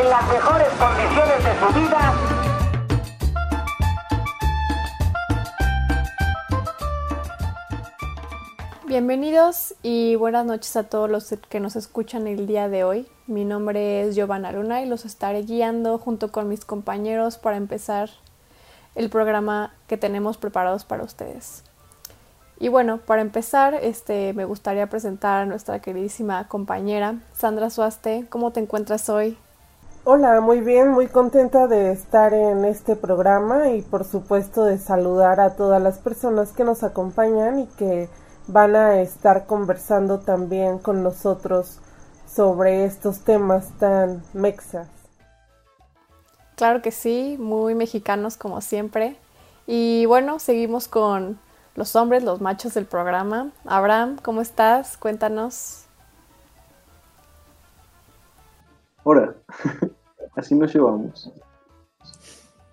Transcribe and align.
en 0.00 0.08
las 0.10 0.28
mejores 0.28 0.68
condiciones 0.74 1.44
de 1.44 1.58
su 1.58 1.80
vida. 1.80 2.14
Bienvenidos 8.86 9.74
y 9.82 10.14
buenas 10.14 10.46
noches 10.46 10.76
a 10.76 10.84
todos 10.84 11.10
los 11.10 11.34
que 11.48 11.58
nos 11.58 11.74
escuchan 11.74 12.28
el 12.28 12.46
día 12.46 12.68
de 12.68 12.84
hoy. 12.84 13.08
Mi 13.26 13.44
nombre 13.44 14.02
es 14.02 14.14
Giovanna 14.14 14.52
Luna 14.52 14.82
y 14.82 14.86
los 14.86 15.04
estaré 15.04 15.42
guiando 15.42 15.98
junto 15.98 16.30
con 16.30 16.48
mis 16.48 16.64
compañeros 16.64 17.36
para 17.36 17.56
empezar 17.56 18.08
el 18.94 19.10
programa 19.10 19.74
que 19.88 19.96
tenemos 19.96 20.36
preparados 20.36 20.84
para 20.84 21.02
ustedes. 21.02 21.64
Y 22.60 22.68
bueno, 22.68 22.98
para 22.98 23.22
empezar, 23.22 23.74
este, 23.74 24.32
me 24.32 24.44
gustaría 24.44 24.88
presentar 24.88 25.42
a 25.42 25.46
nuestra 25.46 25.80
queridísima 25.80 26.46
compañera 26.46 27.16
Sandra 27.32 27.68
Suaste. 27.70 28.26
¿Cómo 28.28 28.52
te 28.52 28.60
encuentras 28.60 29.08
hoy? 29.08 29.36
Hola, 30.10 30.40
muy 30.40 30.62
bien, 30.62 30.88
muy 30.88 31.06
contenta 31.06 31.66
de 31.66 31.92
estar 31.92 32.32
en 32.32 32.64
este 32.64 32.96
programa 32.96 33.68
y 33.68 33.82
por 33.82 34.04
supuesto 34.04 34.64
de 34.64 34.78
saludar 34.78 35.38
a 35.38 35.54
todas 35.54 35.82
las 35.82 35.98
personas 35.98 36.52
que 36.52 36.64
nos 36.64 36.82
acompañan 36.82 37.58
y 37.58 37.66
que 37.66 38.08
van 38.46 38.74
a 38.74 39.02
estar 39.02 39.44
conversando 39.44 40.20
también 40.20 40.78
con 40.78 41.02
nosotros 41.02 41.78
sobre 42.26 42.86
estos 42.86 43.20
temas 43.20 43.68
tan 43.78 44.22
mexas. 44.32 44.88
Claro 46.56 46.80
que 46.80 46.90
sí, 46.90 47.36
muy 47.38 47.74
mexicanos 47.74 48.38
como 48.38 48.62
siempre. 48.62 49.18
Y 49.66 50.06
bueno, 50.06 50.38
seguimos 50.38 50.88
con 50.88 51.38
los 51.74 51.94
hombres, 51.96 52.24
los 52.24 52.40
machos 52.40 52.72
del 52.72 52.86
programa. 52.86 53.50
Abraham, 53.66 54.16
¿cómo 54.22 54.40
estás? 54.40 54.96
Cuéntanos. 54.96 55.84
Hola, 59.04 59.34
así 60.38 60.54
nos 60.54 60.72
llevamos. 60.72 61.32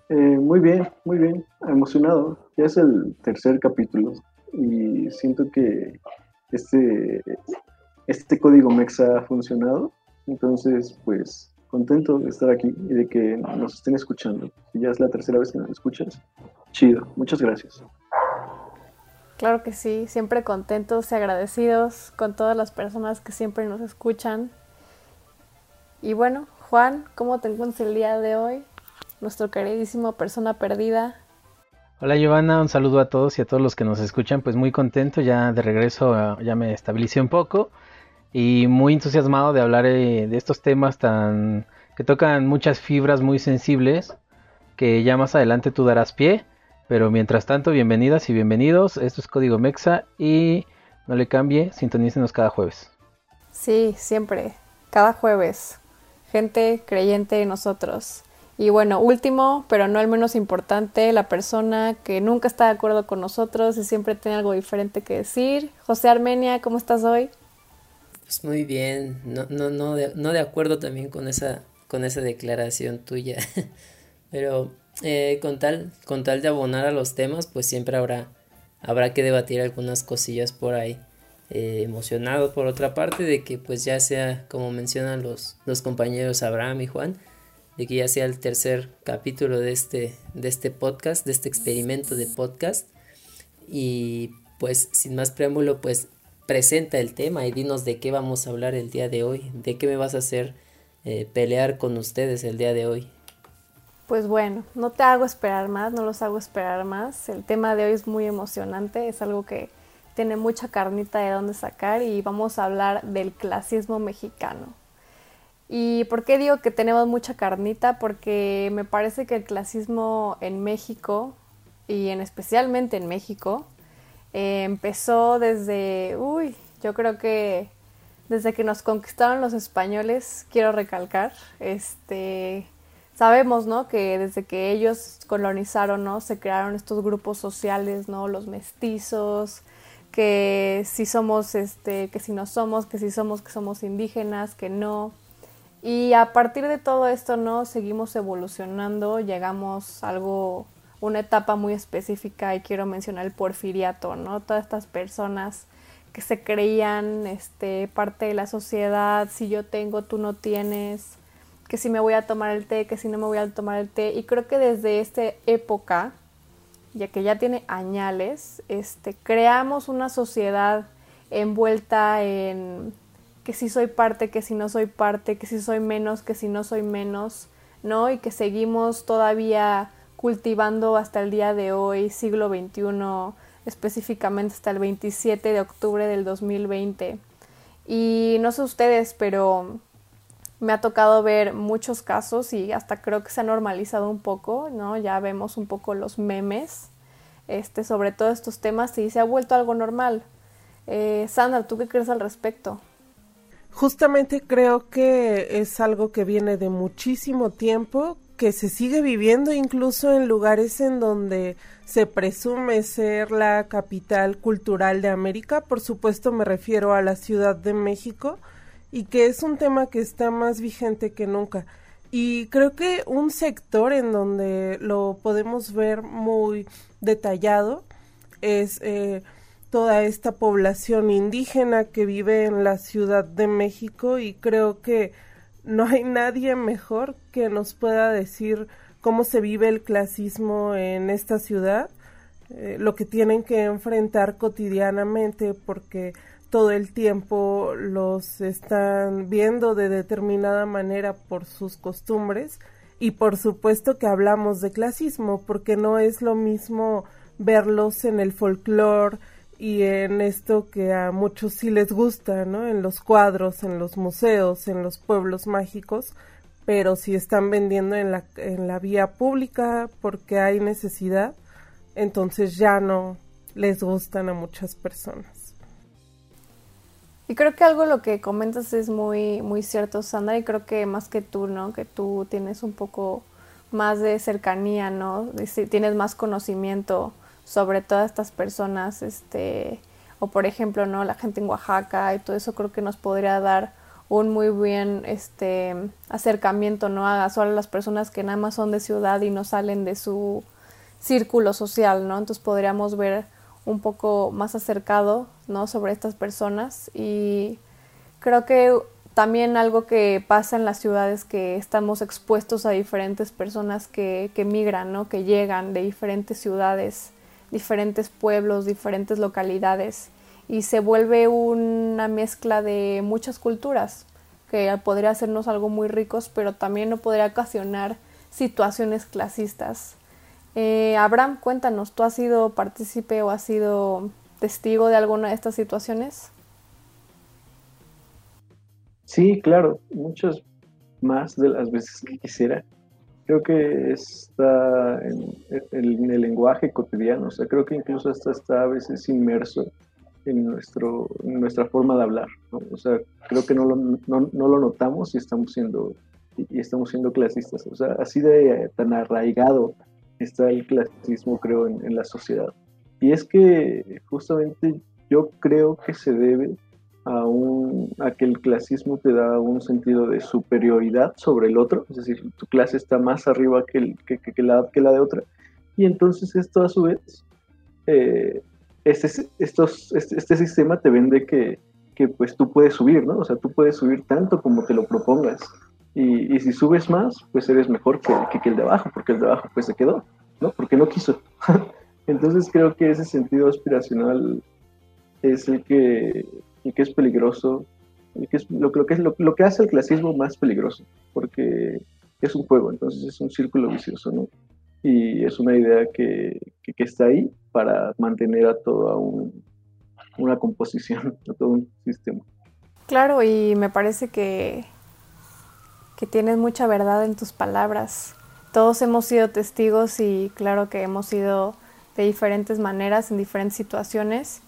Eh, 0.08 0.14
muy 0.14 0.60
bien, 0.60 0.88
muy 1.04 1.18
bien, 1.18 1.44
emocionado. 1.68 2.38
Ya 2.56 2.66
es 2.66 2.76
el 2.76 3.14
tercer 3.22 3.58
capítulo 3.58 4.12
y 4.52 5.10
siento 5.10 5.50
que 5.50 6.00
este, 6.52 7.20
este 8.06 8.38
código 8.38 8.70
MEXA 8.70 9.18
ha 9.18 9.22
funcionado. 9.22 9.92
Entonces, 10.26 10.98
pues 11.04 11.52
contento 11.68 12.18
de 12.18 12.30
estar 12.30 12.50
aquí 12.50 12.74
y 12.88 12.94
de 12.94 13.08
que 13.08 13.36
nos 13.36 13.74
estén 13.74 13.96
escuchando. 13.96 14.50
Si 14.72 14.80
ya 14.80 14.90
es 14.90 15.00
la 15.00 15.08
tercera 15.08 15.38
vez 15.38 15.52
que 15.52 15.58
nos 15.58 15.70
escuchas, 15.70 16.20
chido. 16.70 17.08
Muchas 17.16 17.42
gracias. 17.42 17.82
Claro 19.38 19.62
que 19.62 19.72
sí, 19.72 20.06
siempre 20.06 20.44
contentos 20.44 21.12
y 21.12 21.14
agradecidos 21.14 22.12
con 22.16 22.34
todas 22.34 22.56
las 22.56 22.70
personas 22.70 23.20
que 23.20 23.32
siempre 23.32 23.66
nos 23.66 23.80
escuchan. 23.80 24.50
Y 26.00 26.14
bueno, 26.14 26.46
Juan, 26.68 27.04
¿cómo 27.14 27.38
te 27.38 27.46
encuentras 27.46 27.80
el 27.86 27.94
día 27.94 28.18
de 28.18 28.34
hoy? 28.34 28.64
Nuestro 29.20 29.52
queridísimo 29.52 30.12
persona 30.12 30.54
perdida. 30.54 31.14
Hola 32.00 32.16
Giovanna, 32.16 32.60
un 32.60 32.68
saludo 32.68 32.98
a 32.98 33.08
todos 33.08 33.38
y 33.38 33.42
a 33.42 33.44
todos 33.44 33.62
los 33.62 33.76
que 33.76 33.84
nos 33.84 34.00
escuchan. 34.00 34.42
Pues 34.42 34.56
muy 34.56 34.72
contento, 34.72 35.20
ya 35.20 35.52
de 35.52 35.62
regreso 35.62 36.40
ya 36.40 36.56
me 36.56 36.72
estabilicé 36.72 37.20
un 37.20 37.28
poco 37.28 37.70
y 38.32 38.66
muy 38.66 38.94
entusiasmado 38.94 39.52
de 39.52 39.60
hablar 39.60 39.86
eh, 39.86 40.26
de 40.26 40.36
estos 40.36 40.60
temas 40.60 40.98
tan 40.98 41.66
que 41.96 42.02
tocan 42.02 42.48
muchas 42.48 42.80
fibras 42.80 43.20
muy 43.20 43.38
sensibles 43.38 44.16
que 44.74 45.04
ya 45.04 45.16
más 45.16 45.36
adelante 45.36 45.70
tú 45.70 45.84
darás 45.84 46.12
pie. 46.12 46.44
Pero 46.88 47.12
mientras 47.12 47.46
tanto, 47.46 47.70
bienvenidas 47.70 48.28
y 48.28 48.32
bienvenidos. 48.32 48.96
Esto 48.96 49.20
es 49.20 49.28
Código 49.28 49.60
Mexa 49.60 50.04
y 50.18 50.66
no 51.06 51.14
le 51.14 51.28
cambie, 51.28 51.72
sintonícenos 51.72 52.32
cada 52.32 52.50
jueves. 52.50 52.90
Sí, 53.52 53.94
siempre, 53.96 54.54
cada 54.90 55.12
jueves. 55.12 55.78
Gente 56.36 56.82
creyente 56.84 57.40
en 57.40 57.48
nosotros. 57.48 58.20
Y 58.58 58.68
bueno, 58.68 59.00
último, 59.00 59.64
pero 59.70 59.88
no 59.88 60.00
el 60.00 60.06
menos 60.06 60.36
importante, 60.36 61.10
la 61.14 61.30
persona 61.30 61.96
que 62.04 62.20
nunca 62.20 62.46
está 62.46 62.66
de 62.66 62.72
acuerdo 62.72 63.06
con 63.06 63.22
nosotros 63.22 63.78
y 63.78 63.84
siempre 63.84 64.16
tiene 64.16 64.36
algo 64.36 64.52
diferente 64.52 65.00
que 65.00 65.16
decir. 65.16 65.70
José 65.86 66.10
Armenia, 66.10 66.60
¿cómo 66.60 66.76
estás 66.76 67.04
hoy? 67.04 67.30
Pues 68.22 68.44
muy 68.44 68.66
bien, 68.66 69.18
no, 69.24 69.46
no, 69.48 69.70
no, 69.70 69.94
de, 69.94 70.12
no 70.14 70.34
de 70.34 70.40
acuerdo 70.40 70.78
también 70.78 71.08
con 71.08 71.26
esa, 71.26 71.62
con 71.88 72.04
esa 72.04 72.20
declaración 72.20 72.98
tuya, 72.98 73.38
pero 74.30 74.72
eh, 75.02 75.38
con, 75.40 75.58
tal, 75.58 75.90
con 76.04 76.22
tal 76.22 76.42
de 76.42 76.48
abonar 76.48 76.84
a 76.84 76.92
los 76.92 77.14
temas, 77.14 77.46
pues 77.46 77.64
siempre 77.64 77.96
habrá, 77.96 78.28
habrá 78.82 79.14
que 79.14 79.22
debatir 79.22 79.62
algunas 79.62 80.02
cosillas 80.02 80.52
por 80.52 80.74
ahí. 80.74 81.00
Eh, 81.48 81.82
emocionado 81.84 82.52
por 82.52 82.66
otra 82.66 82.92
parte 82.92 83.22
de 83.22 83.44
que 83.44 83.56
pues 83.56 83.84
ya 83.84 84.00
sea, 84.00 84.46
como 84.48 84.72
mencionan 84.72 85.22
los, 85.22 85.56
los 85.64 85.80
compañeros 85.80 86.42
Abraham 86.42 86.80
y 86.80 86.86
Juan, 86.88 87.16
de 87.76 87.86
que 87.86 87.94
ya 87.96 88.08
sea 88.08 88.24
el 88.24 88.40
tercer 88.40 88.88
capítulo 89.04 89.60
de 89.60 89.70
este, 89.70 90.16
de 90.34 90.48
este 90.48 90.72
podcast, 90.72 91.24
de 91.24 91.32
este 91.32 91.48
experimento 91.48 92.16
de 92.16 92.26
podcast. 92.26 92.88
Y 93.68 94.30
pues 94.58 94.88
sin 94.92 95.14
más 95.14 95.30
preámbulo, 95.30 95.80
pues 95.80 96.08
presenta 96.46 96.98
el 96.98 97.14
tema 97.14 97.46
y 97.46 97.52
dinos 97.52 97.84
de 97.84 97.98
qué 97.98 98.10
vamos 98.10 98.46
a 98.46 98.50
hablar 98.50 98.74
el 98.74 98.90
día 98.90 99.08
de 99.08 99.22
hoy, 99.22 99.50
de 99.54 99.78
qué 99.78 99.86
me 99.86 99.96
vas 99.96 100.16
a 100.16 100.18
hacer 100.18 100.54
eh, 101.04 101.28
pelear 101.32 101.78
con 101.78 101.96
ustedes 101.96 102.42
el 102.42 102.58
día 102.58 102.72
de 102.72 102.86
hoy. 102.86 103.08
Pues 104.08 104.26
bueno, 104.26 104.64
no 104.74 104.90
te 104.90 105.04
hago 105.04 105.24
esperar 105.24 105.68
más, 105.68 105.92
no 105.92 106.04
los 106.04 106.22
hago 106.22 106.38
esperar 106.38 106.84
más. 106.84 107.28
El 107.28 107.44
tema 107.44 107.76
de 107.76 107.86
hoy 107.86 107.92
es 107.92 108.06
muy 108.08 108.24
emocionante, 108.24 109.08
es 109.08 109.22
algo 109.22 109.44
que 109.44 109.68
tiene 110.16 110.36
mucha 110.36 110.68
carnita 110.68 111.18
de 111.18 111.30
dónde 111.30 111.52
sacar 111.52 112.00
y 112.02 112.22
vamos 112.22 112.58
a 112.58 112.64
hablar 112.64 113.02
del 113.02 113.32
clasismo 113.32 113.98
mexicano. 113.98 114.72
¿Y 115.68 116.04
por 116.04 116.24
qué 116.24 116.38
digo 116.38 116.56
que 116.62 116.70
tenemos 116.70 117.06
mucha 117.06 117.34
carnita? 117.34 117.98
Porque 117.98 118.70
me 118.72 118.84
parece 118.84 119.26
que 119.26 119.36
el 119.36 119.44
clasismo 119.44 120.38
en 120.40 120.64
México, 120.64 121.34
y 121.86 122.08
en 122.08 122.22
especialmente 122.22 122.96
en 122.96 123.08
México, 123.08 123.66
eh, 124.32 124.62
empezó 124.64 125.38
desde, 125.38 126.16
uy, 126.16 126.56
yo 126.82 126.94
creo 126.94 127.18
que 127.18 127.68
desde 128.30 128.54
que 128.54 128.64
nos 128.64 128.82
conquistaron 128.82 129.42
los 129.42 129.52
españoles, 129.52 130.46
quiero 130.50 130.72
recalcar, 130.72 131.32
este, 131.60 132.66
sabemos, 133.14 133.66
¿no? 133.66 133.86
Que 133.86 134.18
desde 134.18 134.44
que 134.44 134.70
ellos 134.70 135.18
colonizaron, 135.26 136.04
¿no? 136.04 136.22
Se 136.22 136.38
crearon 136.38 136.74
estos 136.74 137.04
grupos 137.04 137.36
sociales, 137.36 138.08
¿no? 138.08 138.28
Los 138.28 138.46
mestizos, 138.46 139.62
que 140.16 140.84
si 140.86 141.04
somos, 141.04 141.54
este, 141.54 142.08
que 142.08 142.20
si 142.20 142.32
no 142.32 142.46
somos, 142.46 142.86
que 142.86 142.98
si 142.98 143.10
somos, 143.10 143.42
que 143.42 143.52
somos 143.52 143.82
indígenas, 143.82 144.54
que 144.54 144.70
no. 144.70 145.12
Y 145.82 146.14
a 146.14 146.32
partir 146.32 146.66
de 146.66 146.78
todo 146.78 147.06
esto, 147.06 147.36
¿no? 147.36 147.66
Seguimos 147.66 148.16
evolucionando, 148.16 149.20
llegamos 149.20 150.02
a 150.02 150.08
algo, 150.08 150.64
una 151.02 151.18
etapa 151.18 151.56
muy 151.56 151.74
específica 151.74 152.54
y 152.54 152.60
quiero 152.60 152.86
mencionar 152.86 153.26
el 153.26 153.32
porfiriato, 153.32 154.16
¿no? 154.16 154.40
Todas 154.40 154.64
estas 154.64 154.86
personas 154.86 155.66
que 156.14 156.22
se 156.22 156.42
creían 156.42 157.26
este, 157.26 157.86
parte 157.88 158.24
de 158.24 158.32
la 158.32 158.46
sociedad, 158.46 159.28
si 159.30 159.50
yo 159.50 159.66
tengo, 159.66 160.00
tú 160.00 160.16
no 160.16 160.32
tienes, 160.32 161.18
que 161.68 161.76
si 161.76 161.90
me 161.90 162.00
voy 162.00 162.14
a 162.14 162.26
tomar 162.26 162.56
el 162.56 162.64
té, 162.64 162.86
que 162.86 162.96
si 162.96 163.08
no 163.08 163.18
me 163.18 163.26
voy 163.26 163.36
a 163.36 163.52
tomar 163.52 163.80
el 163.80 163.90
té. 163.90 164.14
Y 164.14 164.24
creo 164.24 164.48
que 164.48 164.58
desde 164.58 165.00
esta 165.00 165.24
época, 165.44 166.14
ya 166.96 167.08
que 167.08 167.22
ya 167.22 167.38
tiene 167.38 167.62
añales, 167.68 168.62
este, 168.68 169.14
creamos 169.14 169.88
una 169.88 170.08
sociedad 170.08 170.86
envuelta 171.30 172.22
en 172.22 172.94
que 173.44 173.52
si 173.52 173.68
soy 173.68 173.86
parte, 173.86 174.30
que 174.30 174.42
si 174.42 174.54
no 174.54 174.68
soy 174.68 174.86
parte, 174.86 175.36
que 175.36 175.46
si 175.46 175.60
soy 175.60 175.78
menos, 175.78 176.22
que 176.22 176.34
si 176.34 176.48
no 176.48 176.64
soy 176.64 176.82
menos, 176.82 177.48
¿no? 177.82 178.10
Y 178.10 178.18
que 178.18 178.30
seguimos 178.30 179.06
todavía 179.06 179.90
cultivando 180.16 180.96
hasta 180.96 181.22
el 181.22 181.30
día 181.30 181.54
de 181.54 181.72
hoy, 181.72 182.10
siglo 182.10 182.48
XXI, 182.48 183.34
específicamente 183.66 184.54
hasta 184.54 184.70
el 184.70 184.78
27 184.78 185.52
de 185.52 185.60
octubre 185.60 186.06
del 186.06 186.24
2020. 186.24 187.18
Y 187.86 188.38
no 188.40 188.50
sé 188.52 188.62
ustedes, 188.62 189.14
pero 189.14 189.78
me 190.58 190.72
ha 190.72 190.80
tocado 190.80 191.22
ver 191.22 191.52
muchos 191.52 192.02
casos 192.02 192.52
y 192.52 192.72
hasta 192.72 193.02
creo 193.02 193.22
que 193.22 193.30
se 193.30 193.42
ha 193.42 193.44
normalizado 193.44 194.08
un 194.10 194.18
poco, 194.18 194.70
¿no? 194.72 194.96
Ya 194.96 195.20
vemos 195.20 195.56
un 195.56 195.66
poco 195.66 195.94
los 195.94 196.18
memes 196.18 196.88
este, 197.48 197.84
sobre 197.84 198.12
todos 198.12 198.32
estos 198.32 198.58
temas 198.60 198.96
y 198.98 199.10
se 199.10 199.20
ha 199.20 199.24
vuelto 199.24 199.54
algo 199.54 199.74
normal. 199.74 200.22
Eh, 200.86 201.26
Sandra, 201.28 201.66
¿tú 201.66 201.78
qué 201.78 201.88
crees 201.88 202.08
al 202.08 202.20
respecto? 202.20 202.80
Justamente 203.72 204.40
creo 204.40 204.88
que 204.88 205.60
es 205.60 205.80
algo 205.80 206.10
que 206.10 206.24
viene 206.24 206.56
de 206.56 206.70
muchísimo 206.70 207.50
tiempo, 207.50 208.16
que 208.36 208.52
se 208.52 208.68
sigue 208.68 209.02
viviendo 209.02 209.52
incluso 209.52 210.12
en 210.12 210.28
lugares 210.28 210.80
en 210.80 211.00
donde 211.00 211.56
se 211.84 212.06
presume 212.06 212.82
ser 212.82 213.30
la 213.30 213.68
capital 213.68 214.38
cultural 214.38 215.02
de 215.02 215.08
América. 215.08 215.60
Por 215.60 215.80
supuesto 215.80 216.32
me 216.32 216.44
refiero 216.44 216.94
a 216.94 217.02
la 217.02 217.16
Ciudad 217.16 217.54
de 217.54 217.74
México 217.74 218.38
y 218.92 219.04
que 219.04 219.26
es 219.26 219.42
un 219.42 219.58
tema 219.58 219.86
que 219.86 220.00
está 220.00 220.30
más 220.30 220.60
vigente 220.60 221.12
que 221.12 221.26
nunca. 221.26 221.66
Y 222.10 222.46
creo 222.46 222.72
que 222.72 223.02
un 223.06 223.30
sector 223.30 223.92
en 223.92 224.12
donde 224.12 224.78
lo 224.80 225.18
podemos 225.22 225.72
ver 225.72 226.02
muy 226.02 226.66
detallado 227.00 227.84
es 228.42 228.80
eh, 228.82 229.22
toda 229.70 230.02
esta 230.02 230.32
población 230.32 231.10
indígena 231.10 231.84
que 231.84 232.06
vive 232.06 232.44
en 232.44 232.64
la 232.64 232.78
Ciudad 232.78 233.24
de 233.24 233.46
México 233.46 234.18
y 234.18 234.34
creo 234.34 234.80
que 234.80 235.12
no 235.64 235.86
hay 235.86 236.04
nadie 236.04 236.54
mejor 236.54 237.16
que 237.32 237.48
nos 237.48 237.74
pueda 237.74 238.12
decir 238.12 238.68
cómo 239.00 239.24
se 239.24 239.40
vive 239.40 239.68
el 239.68 239.82
clasismo 239.82 240.74
en 240.74 241.10
esta 241.10 241.38
ciudad, 241.38 241.90
eh, 242.50 242.76
lo 242.78 242.94
que 242.94 243.04
tienen 243.04 243.42
que 243.42 243.64
enfrentar 243.64 244.36
cotidianamente 244.36 245.54
porque 245.54 246.12
todo 246.56 246.70
el 246.70 246.94
tiempo 246.94 247.74
los 247.76 248.40
están 248.40 249.28
viendo 249.28 249.74
de 249.74 249.90
determinada 249.90 250.64
manera 250.64 251.12
por 251.12 251.44
sus 251.44 251.76
costumbres 251.76 252.60
y 252.98 253.10
por 253.10 253.36
supuesto 253.36 253.98
que 253.98 254.06
hablamos 254.06 254.62
de 254.62 254.70
clasismo 254.70 255.42
porque 255.46 255.76
no 255.76 255.98
es 255.98 256.22
lo 256.22 256.34
mismo 256.34 257.04
verlos 257.36 258.06
en 258.06 258.20
el 258.20 258.32
folclore 258.32 259.18
y 259.58 259.82
en 259.82 260.22
esto 260.22 260.70
que 260.70 260.94
a 260.94 261.12
muchos 261.12 261.52
sí 261.52 261.68
les 261.68 261.92
gusta, 261.92 262.46
¿no? 262.46 262.66
En 262.66 262.80
los 262.80 263.00
cuadros, 263.00 263.62
en 263.62 263.78
los 263.78 263.98
museos, 263.98 264.66
en 264.66 264.82
los 264.82 264.96
pueblos 264.96 265.46
mágicos, 265.46 266.14
pero 266.64 266.96
si 266.96 267.14
están 267.14 267.50
vendiendo 267.50 267.96
en 267.96 268.12
la, 268.12 268.24
en 268.36 268.66
la 268.66 268.78
vía 268.78 269.08
pública 269.08 269.90
porque 270.00 270.38
hay 270.38 270.58
necesidad, 270.58 271.34
entonces 271.94 272.56
ya 272.56 272.80
no 272.80 273.18
les 273.54 273.82
gustan 273.82 274.30
a 274.30 274.32
muchas 274.32 274.74
personas. 274.74 275.35
Y 277.28 277.34
creo 277.34 277.54
que 277.54 277.64
algo 277.64 277.86
lo 277.86 278.02
que 278.02 278.20
comentas 278.20 278.72
es 278.72 278.88
muy, 278.88 279.42
muy 279.42 279.62
cierto, 279.62 280.02
Sandra, 280.02 280.38
y 280.38 280.44
creo 280.44 280.64
que 280.64 280.86
más 280.86 281.08
que 281.08 281.22
tú, 281.22 281.48
¿no? 281.48 281.72
Que 281.72 281.84
tú 281.84 282.26
tienes 282.30 282.62
un 282.62 282.72
poco 282.72 283.22
más 283.72 283.98
de 283.98 284.18
cercanía, 284.18 284.90
¿no? 284.90 285.28
Tienes 285.70 285.94
más 285.96 286.14
conocimiento 286.14 287.12
sobre 287.44 287.82
todas 287.82 288.06
estas 288.06 288.30
personas, 288.30 289.02
este, 289.02 289.80
o 290.20 290.28
por 290.28 290.46
ejemplo, 290.46 290.86
¿no? 290.86 291.04
La 291.04 291.14
gente 291.14 291.40
en 291.40 291.48
Oaxaca 291.48 292.14
y 292.14 292.20
todo 292.20 292.36
eso 292.36 292.54
creo 292.54 292.72
que 292.72 292.82
nos 292.82 292.96
podría 292.96 293.40
dar 293.40 293.72
un 294.08 294.30
muy 294.30 294.50
buen 294.50 295.04
este 295.04 295.74
acercamiento, 296.08 296.88
¿no? 296.88 297.08
A 297.08 297.28
solo 297.28 297.52
las 297.52 297.66
personas 297.66 298.10
que 298.10 298.22
nada 298.22 298.36
más 298.36 298.54
son 298.54 298.70
de 298.70 298.78
ciudad 298.78 299.20
y 299.20 299.30
no 299.30 299.42
salen 299.42 299.84
de 299.84 299.96
su 299.96 300.44
círculo 301.00 301.52
social, 301.52 302.06
¿no? 302.06 302.18
Entonces 302.18 302.42
podríamos 302.42 302.96
ver 302.96 303.26
un 303.66 303.80
poco 303.80 304.30
más 304.32 304.54
acercado, 304.54 305.26
¿no? 305.48 305.66
Sobre 305.66 305.92
estas 305.92 306.14
personas 306.14 306.90
y 306.94 307.58
creo 308.20 308.46
que 308.46 308.74
también 309.12 309.56
algo 309.56 309.86
que 309.86 310.24
pasa 310.26 310.56
en 310.56 310.64
las 310.64 310.78
ciudades 310.78 311.24
que 311.24 311.56
estamos 311.56 312.00
expuestos 312.00 312.64
a 312.64 312.70
diferentes 312.70 313.32
personas 313.32 313.88
que, 313.88 314.30
que 314.34 314.44
migran, 314.44 314.92
¿no? 314.92 315.08
Que 315.08 315.24
llegan 315.24 315.74
de 315.74 315.82
diferentes 315.82 316.38
ciudades, 316.38 317.10
diferentes 317.50 318.08
pueblos, 318.08 318.64
diferentes 318.64 319.18
localidades 319.18 320.10
y 320.48 320.62
se 320.62 320.80
vuelve 320.80 321.28
una 321.28 322.08
mezcla 322.08 322.62
de 322.62 323.00
muchas 323.02 323.38
culturas 323.38 324.06
que 324.50 324.78
podría 324.84 325.10
hacernos 325.10 325.48
algo 325.48 325.68
muy 325.68 325.88
ricos, 325.88 326.28
pero 326.28 326.54
también 326.54 326.88
no 326.88 326.98
podría 326.98 327.26
ocasionar 327.26 327.96
situaciones 328.30 329.06
clasistas. 329.06 329.95
Eh, 330.56 330.96
Abraham, 330.96 331.38
cuéntanos, 331.38 331.92
¿tú 331.92 332.02
has 332.02 332.14
sido 332.14 332.50
partícipe 332.54 333.20
o 333.20 333.28
has 333.28 333.42
sido 333.42 334.08
testigo 334.40 334.88
de 334.88 334.96
alguna 334.96 335.28
de 335.28 335.34
estas 335.34 335.54
situaciones? 335.54 336.32
Sí, 339.04 339.40
claro, 339.42 339.80
muchas 339.92 340.42
más 341.02 341.36
de 341.36 341.50
las 341.50 341.70
veces 341.70 342.00
que 342.00 342.16
quisiera. 342.16 342.64
Creo 343.26 343.42
que 343.42 343.92
está 343.92 344.98
en, 345.02 345.34
el 345.72 346.20
lenguaje 346.22 346.72
cotidiano, 346.72 347.28
o 347.28 347.30
sea, 347.30 347.46
creo 347.46 347.66
que 347.66 347.74
incluso 347.74 348.08
hasta 348.08 348.30
está 348.30 348.62
a 348.62 348.66
veces 348.66 349.08
inmerso 349.10 349.70
en, 350.24 350.46
nuestro, 350.46 351.06
nuestra 351.22 351.66
forma 351.66 351.96
de 351.96 352.02
hablar. 352.02 352.28
O 352.50 352.78
sea, 352.78 352.98
creo 353.28 353.44
que 353.44 353.54
no 353.54 353.66
lo, 353.66 353.76
no, 353.76 354.30
no 354.32 354.48
lo 354.48 354.58
notamos 354.58 355.14
y 355.14 355.18
estamos 355.18 355.52
siendo 355.52 355.94
y, 356.36 356.58
estamos 356.58 356.90
siendo 356.90 357.12
clasistas. 357.12 357.66
O 357.66 357.76
sea, 357.76 357.96
así 357.98 358.20
de 358.20 358.70
tan 358.74 358.94
arraigado 358.94 359.74
está 360.18 360.50
el 360.50 360.66
clasismo, 360.66 361.38
creo, 361.38 361.66
en, 361.66 361.94
la 361.94 362.04
sociedad. 362.04 362.52
Y 363.00 363.12
es 363.12 363.24
que 363.24 364.00
justamente 364.06 364.80
yo 365.10 365.30
creo 365.40 365.76
que 365.76 365.94
se 365.94 366.12
debe 366.12 366.56
a, 367.04 367.24
un, 367.24 367.92
a 367.98 368.10
que 368.12 368.24
el 368.24 368.40
clasismo 368.40 368.98
te 368.98 369.12
da 369.12 369.38
un 369.38 369.60
sentido 369.60 370.08
de 370.08 370.20
superioridad 370.20 371.12
sobre 371.16 371.48
el 371.48 371.58
otro, 371.58 371.86
es 371.90 371.96
decir, 371.96 372.24
tu 372.36 372.46
clase 372.46 372.76
está 372.76 372.98
más 372.98 373.28
arriba 373.28 373.64
que, 373.64 373.78
el, 373.78 373.96
que, 374.04 374.42
la, 374.42 374.68
que 374.72 374.80
la 374.80 374.92
de 374.92 375.00
otra, 375.00 375.22
y 375.76 375.84
entonces 375.84 376.34
esto 376.34 376.62
a 376.62 376.68
su 376.68 376.82
vez, 376.82 377.24
eh, 377.86 378.42
este, 378.84 379.28
este, 379.38 379.64
este, 379.92 380.36
sistema 380.36 380.80
te 380.80 380.90
vende 380.90 381.26
que, 381.26 381.58
que, 381.94 382.08
pues 382.08 382.36
tú 382.36 382.50
puedes 382.50 382.74
subir, 382.74 383.06
¿no? 383.06 383.18
O 383.18 383.24
sea, 383.24 383.36
tú 383.36 383.50
puedes 383.50 383.76
subir 383.76 384.02
tanto 384.02 384.40
como 384.40 384.64
te 384.64 384.74
lo 384.74 384.86
propongas, 384.86 385.40
y, 385.98 386.38
si 386.40 386.52
subes 386.52 386.90
más, 386.90 387.16
pues 387.32 387.48
eres 387.48 387.70
mejor 387.70 388.02
que, 388.02 388.12
que, 388.42 388.50
el 388.50 388.56
de 388.56 388.62
abajo, 388.64 388.90
porque 388.92 389.12
el 389.12 389.20
de 389.20 389.28
abajo 389.28 389.48
pues 389.54 389.64
se 389.64 389.74
quedó, 389.74 390.04
¿no? 390.42 390.50
Porque 390.50 390.76
no 390.76 390.86
quiso. 390.90 391.22
Entonces 392.06 392.50
creo 392.52 392.76
que 392.76 392.90
ese 392.90 393.06
sentido 393.06 393.48
aspiracional 393.48 394.42
es 395.22 395.48
el 395.48 395.64
que, 395.64 396.26
el 396.64 396.74
que 396.74 396.82
es 396.82 396.90
peligroso, 396.90 397.64
el 398.14 398.28
que 398.28 398.36
es, 398.36 398.50
lo, 398.50 398.70
que 398.70 398.92
es 398.92 399.00
lo, 399.00 399.34
que 399.34 399.42
hace 399.42 399.62
el 399.62 399.70
clasismo 399.70 400.14
más 400.14 400.36
peligroso, 400.36 400.84
porque 401.14 401.80
es 402.20 402.34
un 402.34 402.46
juego, 402.46 402.70
entonces 402.70 403.02
es 403.02 403.18
un 403.22 403.30
círculo 403.30 403.68
vicioso, 403.68 404.12
¿no? 404.12 404.28
Y 404.82 405.24
es 405.24 405.40
una 405.40 405.56
idea 405.56 405.86
que, 405.94 406.38
que, 406.62 406.84
está 406.84 407.06
ahí 407.06 407.30
para 407.52 407.94
mantener 407.96 408.46
a 408.46 408.54
toda 408.58 408.98
una 410.18 410.38
composición, 410.38 411.16
a 411.30 411.32
todo 411.32 411.48
un 411.48 411.68
sistema. 411.86 412.20
Claro, 412.86 413.22
y 413.22 413.54
me 413.56 413.70
parece 413.70 414.08
que 414.08 414.66
que 415.96 416.06
tienes 416.06 416.36
mucha 416.36 416.66
verdad 416.66 417.04
en 417.04 417.16
tus 417.16 417.32
palabras. 417.32 418.14
Todos 418.52 418.80
hemos 418.82 419.06
sido 419.06 419.30
testigos 419.30 420.00
y 420.00 420.30
claro 420.34 420.68
que 420.68 420.82
hemos 420.82 421.06
sido 421.06 421.54
de 421.96 422.04
diferentes 422.04 422.58
maneras, 422.58 423.10
en 423.10 423.16
diferentes 423.16 423.56
situaciones. 423.56 424.42